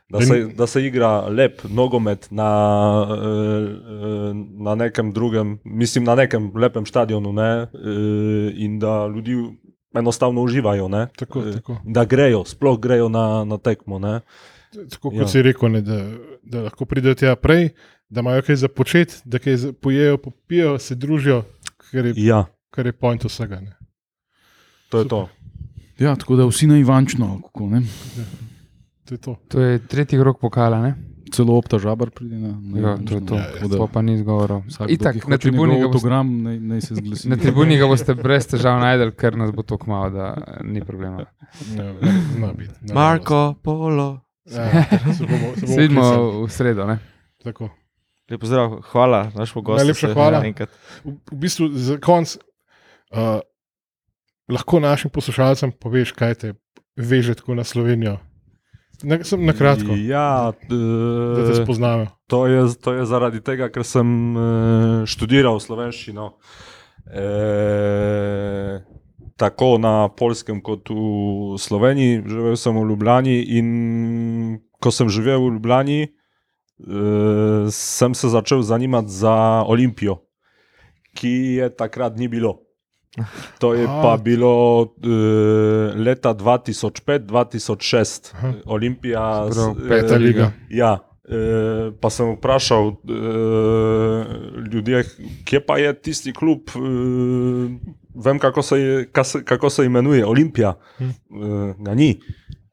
Da 0.09 0.21
se, 0.21 0.47
da 0.57 0.67
se 0.67 0.81
igra 0.85 1.27
lep 1.29 1.61
nogomet 1.69 2.27
na, 2.31 2.49
eh, 3.13 4.33
na 4.57 4.75
nekem 4.75 5.11
drugem, 5.13 5.59
mislim, 5.63 6.03
na 6.03 6.15
nekem 6.15 6.51
lepem 6.55 6.85
stadionu, 6.85 7.33
ne, 7.33 7.51
eh, 7.61 8.53
in 8.55 8.79
da 8.79 9.07
ljudi 9.07 9.35
enostavno 9.93 10.41
uživajo, 10.41 10.87
ne, 10.87 11.07
Tako, 11.17 11.39
eh, 11.39 11.51
tako. 11.53 11.77
da 11.83 12.05
grejo, 12.05 12.43
sploh 12.45 12.79
grejo 12.79 13.09
na, 13.09 13.45
na 13.45 13.57
tekmo. 13.57 13.99
Ne. 13.99 14.19
Tako 14.89 15.09
kot 15.09 15.19
ja. 15.19 15.27
si 15.27 15.41
rekel, 15.41 15.71
ne, 15.71 15.81
da, 15.81 16.01
da 16.43 16.61
lahko 16.61 16.85
pridejo 16.85 17.15
tja 17.15 17.35
prej, 17.35 17.69
da 18.09 18.19
imajo 18.19 18.41
kaj 18.41 18.55
za 18.57 18.67
početi, 18.69 19.15
da 19.25 19.39
kaj 19.39 19.55
za- 19.57 19.73
pojejo, 19.73 20.17
popijo, 20.19 20.79
se 20.79 20.95
družijo, 20.95 21.43
kar 21.83 22.05
je, 22.05 22.13
Ja, 22.17 22.45
kar 22.69 22.85
je 22.85 22.91
point 22.93 23.23
vsega. 23.23 23.59
Ne. 23.59 23.75
to 24.89 24.99
je 24.99 25.07
to. 25.07 25.29
Ja, 25.99 26.15
tako 26.15 26.35
da 26.35 26.45
vsi 26.45 26.67
na 26.67 26.77
Ivančno, 26.77 27.25
ali 27.27 27.41
kako 27.41 27.67
ne. 27.67 27.81
To 29.05 29.13
je 29.13 29.17
to. 29.19 29.35
To 29.47 29.61
je 29.61 29.79
tretji 29.79 30.19
krok 30.19 30.39
pokala, 30.39 30.81
ne? 30.81 30.95
Celo 31.29 31.53
opta 31.53 31.77
žabar 31.77 32.09
pride 32.09 32.35
na. 32.37 32.47
na 32.53 32.79
Ja, 32.81 32.97
to 32.97 33.13
je 33.13 33.25
to. 33.25 33.35
Ja, 33.35 33.45
da 33.61 33.77
To 33.77 33.87
pa 33.87 34.01
ni 34.01 34.17
zgovorov. 34.17 34.61
vsakdo, 34.61 34.93
Itak, 34.93 35.27
na 35.27 35.37
tribuni 35.37 35.79
ga 35.79 35.87
boste 35.87 36.09
naj, 36.09 36.23
naj 36.59 36.81
se 36.81 36.95
zglasi. 36.95 37.29
Na 37.29 37.37
tribuni 37.37 37.77
ga 37.77 37.85
boste 37.85 38.13
brez 38.15 38.47
težav 38.47 38.79
najdel, 38.79 39.11
ker 39.11 39.37
nas 39.37 39.51
bo 39.51 39.61
to 39.61 39.77
kmalo, 39.77 40.09
da 40.09 40.33
ni 40.63 40.81
problema. 40.81 41.25
Ne, 41.69 41.93
zna 42.33 42.53
biti. 42.53 42.73
nažalost. 42.81 42.93
Marko 42.93 43.55
Polo. 43.61 44.21
Ja, 44.45 44.71
se 45.13 45.25
bomo, 45.25 45.53
se 45.55 45.65
bomo 45.65 45.77
vidimo 45.77 46.01
klicali. 46.01 46.43
v 46.43 46.49
sredo. 46.49 46.85
Ne? 46.87 46.97
Tako. 47.43 47.69
Lep 48.29 48.41
pozdrav, 48.41 48.81
hvala, 48.91 49.31
našemu 49.35 49.61
gostu. 49.63 49.77
Najlepša 49.81 50.13
hvala. 50.13 50.45
enkrat. 50.45 50.69
V, 51.03 51.17
v 51.31 51.37
bistvu 51.41 51.69
za 51.73 51.97
konec 51.97 52.37
uh, 52.37 53.41
lahko 54.49 54.79
našim 54.79 55.09
poslušalcem 55.09 55.73
poveš, 55.73 56.13
kaj 56.13 56.35
te 56.35 56.53
veže 56.93 57.33
tako 57.39 57.57
na 57.57 57.65
Slovenijo. 57.65 58.19
Na, 59.03 59.17
sem 59.23 59.45
na 59.45 59.55
kratko, 59.55 59.95
Ja, 59.95 60.51
da 60.69 61.41
te 61.41 61.55
eh, 61.55 61.63
spoznajo. 61.63 62.09
To 62.27 62.45
je, 62.45 62.67
to 62.77 62.93
je 62.99 63.05
zaradi 63.09 63.41
tega, 63.41 63.71
ker 63.73 63.87
sem 63.87 64.07
uh, 64.35 64.45
študiral 65.09 65.57
slovenščino. 65.57 66.33
E, 67.09 67.25
tako 69.39 69.79
na 69.81 70.09
polskem, 70.13 70.59
kot 70.61 70.91
v 70.91 71.57
Sloveniji. 71.57 72.21
Živel 72.27 72.59
sem 72.59 72.75
v 72.77 72.85
Ljubljani 72.91 73.37
in 73.57 73.67
ko 74.83 74.93
sem 74.93 75.09
živel 75.09 75.41
v 75.47 75.55
Ljubljani, 75.57 75.99
sem 77.71 78.13
se 78.15 78.29
začel 78.29 78.61
zanimati 78.61 79.11
za 79.11 79.63
Olimpijo, 79.67 80.17
ki 81.13 81.29
je 81.59 81.69
takrat 81.75 82.17
ni 82.17 82.27
bilo. 82.27 82.69
To 83.59 83.73
je 83.73 83.85
pa 83.85 84.17
bilo 84.21 84.83
e, 85.03 85.07
leta 85.97 86.33
2005-2006, 86.33 88.33
Aha. 88.33 88.53
Olimpija. 88.65 89.47
Peta 89.89 90.15
eh, 90.15 90.17
liga. 90.17 90.51
Ja, 90.69 90.99
eh, 91.29 91.91
pa 92.01 92.09
sem 92.09 92.35
vprašal 92.35 92.87
eh, 92.87 92.93
ljudi, 94.73 95.03
kje 95.45 95.65
pa 95.65 95.77
je 95.77 96.01
tisti 96.01 96.33
klub, 96.33 96.59
eh, 96.75 96.79
vem, 98.15 98.39
kako 98.39 98.61
se, 98.61 98.79
je, 98.79 99.11
kako 99.45 99.69
se 99.69 99.85
imenuje, 99.85 100.25
Olimpija. 100.25 100.73
Eh, 100.99 101.05
ga 101.79 101.95
ni, 101.95 102.19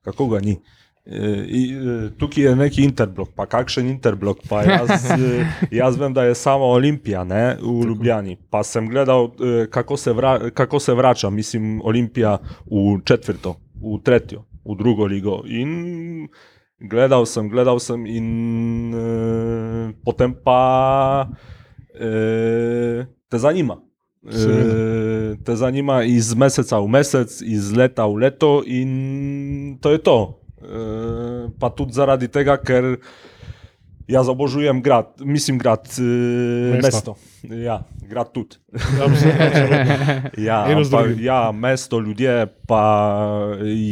kako 0.04 0.28
ga 0.28 0.40
ni. 0.40 0.60
Eh, 1.06 2.10
Tukaj 2.18 2.44
je 2.44 2.56
neki 2.56 2.82
interblok, 2.82 3.28
pa 3.34 3.46
kakšen 3.46 3.86
interblok. 3.86 4.40
Pa 4.48 4.62
jaz, 4.62 5.06
eh, 5.14 5.46
jaz 5.70 5.96
vem, 5.96 6.12
da 6.12 6.24
je 6.24 6.34
samo 6.34 6.64
Olimpija 6.64 7.24
ne, 7.24 7.56
v 7.62 7.86
Ljubljani. 7.86 8.36
Pa 8.50 8.64
sem 8.66 8.88
gledal, 8.88 9.30
eh, 9.38 9.66
kako 9.70 9.96
se, 9.96 10.12
vra, 10.12 10.50
kako 10.50 10.80
se 10.80 10.94
vrača, 10.94 11.30
mislim, 11.30 11.80
Olimpija 11.84 12.38
v 12.66 12.98
četvrto, 13.04 13.54
v 13.82 14.00
tretjo, 14.02 14.42
v 14.64 14.76
drugo 14.78 15.06
ligo. 15.06 15.42
In 15.46 16.28
gledal 16.80 17.26
sem, 17.26 17.48
gledal 17.48 17.78
sem, 17.78 18.06
in 18.06 18.94
eh, 18.94 19.92
potem 20.04 20.34
pa 20.44 21.28
eh, 21.94 23.06
te 23.28 23.38
zanima. 23.38 23.78
Eh, 24.26 25.36
te 25.44 25.54
zanima 25.56 26.02
iz 26.02 26.34
meseca 26.34 26.80
v 26.82 26.88
mesec, 26.90 27.30
iz 27.46 27.70
leta 27.72 28.06
v 28.06 28.26
leto, 28.26 28.62
in 28.66 29.78
to 29.80 29.94
je 29.94 30.02
to. 30.02 30.45
Pa 31.60 31.68
tudi 31.70 31.92
zaradi 31.92 32.28
tega, 32.28 32.56
ker 32.56 32.96
jaz 34.08 34.28
obožujem 34.28 34.78
grad, 34.82 35.18
mislim, 35.20 35.58
grad, 35.58 35.84
eh, 35.98 36.78
Mesto. 36.78 36.86
mesto. 37.12 37.54
Ja, 37.56 37.82
grad 38.02 38.32
tudi. 38.32 38.56
Ja, 40.38 40.62
z 40.66 40.72
ampak, 40.72 41.06
drugim. 41.06 41.24
ja, 41.24 41.52
mesto, 41.52 42.00
ljudje, 42.00 42.46
pa 42.66 42.82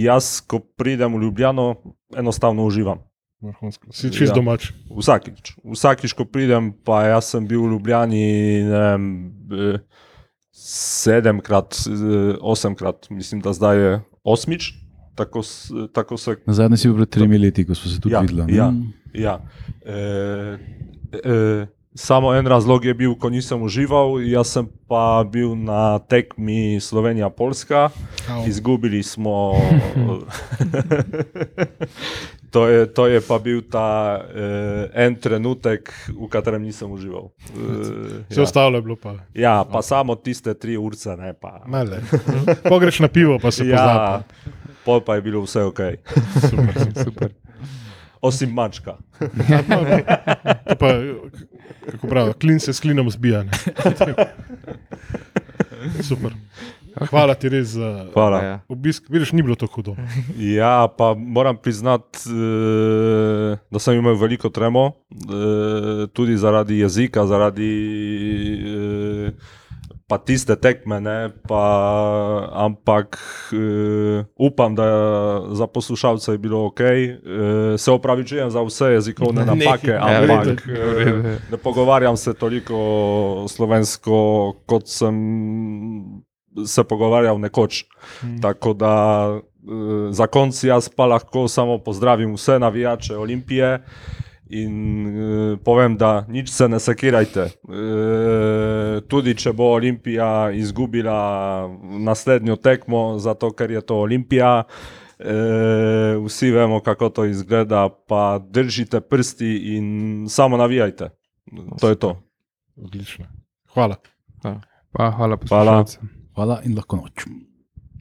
jaz, 0.01 0.41
ko 0.41 0.59
pridem 0.61 1.15
v 1.15 1.23
Ljubljano, 1.23 1.75
enostavno 2.12 2.65
uživam. 2.65 3.03
Vrhunsko. 3.43 3.93
Si 3.93 4.09
čist 4.09 4.31
Ja. 4.31 4.35
domač. 4.35 4.71
Vsakič, 4.89 5.59
vsakič, 5.67 6.12
ko 6.12 6.25
pridem, 6.25 6.73
pa 6.73 7.05
jaz 7.07 7.29
sem 7.29 7.45
bil 7.45 7.61
v 7.61 7.73
Ljubljani 7.73 8.25
vem, 8.65 9.03
eh, 9.53 9.79
sedemkrat, 10.51 11.75
eh, 11.87 12.39
osemkrat, 12.41 13.11
mislim, 13.11 13.41
da 13.43 13.53
zdaj 13.53 13.77
je 13.79 13.93
osmič. 14.25 14.84
Tako, 15.15 15.41
tako 15.93 16.17
se 16.17 16.37
Na 16.47 16.53
zadnje 16.53 16.77
si 16.77 16.89
bil 16.89 16.97
pred 16.97 17.09
tremi 17.09 17.39
leti, 17.39 17.62
ko 17.62 17.75
smo 17.75 17.87
se 17.87 18.01
tudi 18.01 18.12
Ja, 18.12 18.21
videli. 18.21 18.51
ja. 18.51 18.73
Ja. 19.15 19.39
E, 19.81 20.59
e, 21.15 21.67
samo 21.95 22.35
en 22.35 22.47
razlog 22.47 22.85
je 22.85 22.95
bil, 22.95 23.15
ko 23.15 23.31
nisem 23.31 23.62
užival, 23.62 24.21
jaz 24.21 24.49
sem 24.49 24.67
pa 24.89 25.25
bil 25.25 25.55
na 25.55 26.01
tekmi 26.01 26.81
Slovenija-Polska, 26.81 27.91
Au. 28.29 28.47
izgubili 28.47 29.03
smo. 29.03 29.55
to, 32.51 32.67
je, 32.67 32.87
to 32.87 33.07
je 33.07 33.21
pa 33.21 33.39
bil 33.39 33.62
ta 33.62 34.21
e, 34.27 34.43
en 34.97 35.15
trenutek, 35.15 35.95
v 36.11 36.29
katerem 36.29 36.62
nisem 36.62 36.91
užival. 36.91 37.31
E, 37.47 37.51
Vse 38.29 38.37
ja. 38.37 38.43
ostalo 38.43 38.77
je 38.77 38.83
bilo 38.83 38.97
pa. 38.97 39.15
ja, 39.35 39.65
pa 39.65 39.83
samo 39.83 40.15
tiste 40.15 40.55
tri 40.55 40.77
urce, 40.77 41.17
ne 41.17 41.33
pa. 41.33 41.62
Pogreš 42.69 43.01
na 43.01 43.09
pivo, 43.09 43.39
pa 43.39 43.51
se 43.51 43.65
Ja, 43.65 43.79
pozna. 43.79 44.23
Pol 44.85 45.01
pa 45.01 45.14
je 45.14 45.22
bilo 45.22 45.41
vse 45.41 45.62
ok, 45.62 45.80
Super, 46.41 46.74
super. 47.05 47.28
osim 48.20 48.51
mačka. 48.51 48.97
To 50.66 50.76
Pa, 50.76 50.89
kako 51.91 52.07
pravijo, 52.07 52.35
klin 52.35 52.61
se 52.61 52.72
s 52.72 52.80
klinom 52.80 53.11
zbija. 53.11 53.43
ne. 53.43 53.53
Super. 56.03 56.32
Hvala 57.03 57.35
ti 57.35 57.49
res 57.49 57.68
za 57.68 58.07
Hvala. 58.12 58.41
Ja. 58.41 58.61
obisk. 58.68 59.05
Vidiš, 59.09 59.32
ni 59.32 59.43
bilo 59.43 59.55
tako 59.55 59.74
hudo. 59.74 59.97
Ja, 60.39 60.89
pa 60.89 61.14
moram 61.14 61.57
priznati, 61.57 62.18
eh, 62.24 63.57
da 63.68 63.78
sem 63.78 63.95
imel 63.95 64.14
veliko 64.14 64.49
tremo, 64.49 64.93
eh, 65.11 66.09
tudi 66.09 66.37
zaradi 66.37 66.78
jezika, 66.78 67.26
zaradi 67.26 67.70
eh, 68.57 69.32
pa 70.09 70.19
tiste 70.19 70.57
tekme, 70.57 71.01
ne, 71.01 71.31
pa, 71.49 71.65
ampak 72.53 73.17
eh, 73.53 74.25
upam, 74.37 74.75
da 74.75 74.87
za 75.53 75.67
poslušalce 75.67 76.33
je 76.33 76.39
bilo 76.39 76.67
ok. 76.67 76.81
Eh, 76.81 77.15
se 77.79 77.91
opravičujem 77.91 78.51
za 78.51 78.63
vse 78.63 78.85
jezikovne 78.85 79.45
Ne, 79.45 79.47
napake, 79.47 79.91
ne, 79.91 79.97
ampak 79.97 80.21
v 80.21 80.27
redu. 80.29 80.53
eh, 80.69 81.39
ne 81.51 81.57
pogovarjam 81.57 82.17
se 82.17 82.35
toliko 82.35 83.47
slovensko, 83.49 84.17
kot 84.67 84.89
sem 84.89 85.15
se 86.67 86.85
pogovarjal 86.85 87.39
nekoč. 87.41 87.85
Tako 88.43 88.73
da 88.73 88.95
eh, 89.35 90.13
za 90.13 90.27
konc 90.27 90.65
jaz 90.65 90.89
pa 90.89 91.07
lahko 91.07 91.49
samo 91.49 91.79
pozdravim 91.79 92.35
vse 92.35 92.59
navijače 92.59 93.17
Olimpije 93.17 93.81
in 94.47 95.07
eh, 95.07 95.57
povem, 95.65 95.97
da 95.97 96.27
nič 96.29 96.51
se 96.53 96.69
ne 96.69 96.81
sekirajte. 96.81 97.41
Eh, 97.41 99.01
tudi 99.09 99.35
če 99.35 99.53
bo 99.53 99.73
Olimpija 99.77 100.51
izgubila 100.51 101.69
naslednjo 101.81 102.57
tekmo, 102.57 103.19
zato 103.19 103.53
ker 103.53 103.71
je 103.71 103.81
to 103.81 104.03
Olimpija. 104.05 104.65
E, 105.15 105.35
vsi 106.27 106.51
vemo, 106.51 106.81
kako 106.83 107.09
to 107.09 107.25
izgleda, 107.25 107.87
pa 108.09 108.41
držite 108.43 109.01
prsti 109.01 109.77
in 109.77 109.87
samo 110.29 110.57
navijajte. 110.57 111.09
To 111.81 111.89
je 111.89 111.95
to. 111.95 112.11
Odlično. 112.77 113.25
Hvala. 113.75 113.97
Pa, 114.43 114.51
hvala, 114.93 115.15
Hvala. 115.17 115.37
poslušalcem. 115.37 116.11
Hvala 116.35 116.61
in 116.67 116.75
lahko 116.77 116.97
noč. 116.97 117.25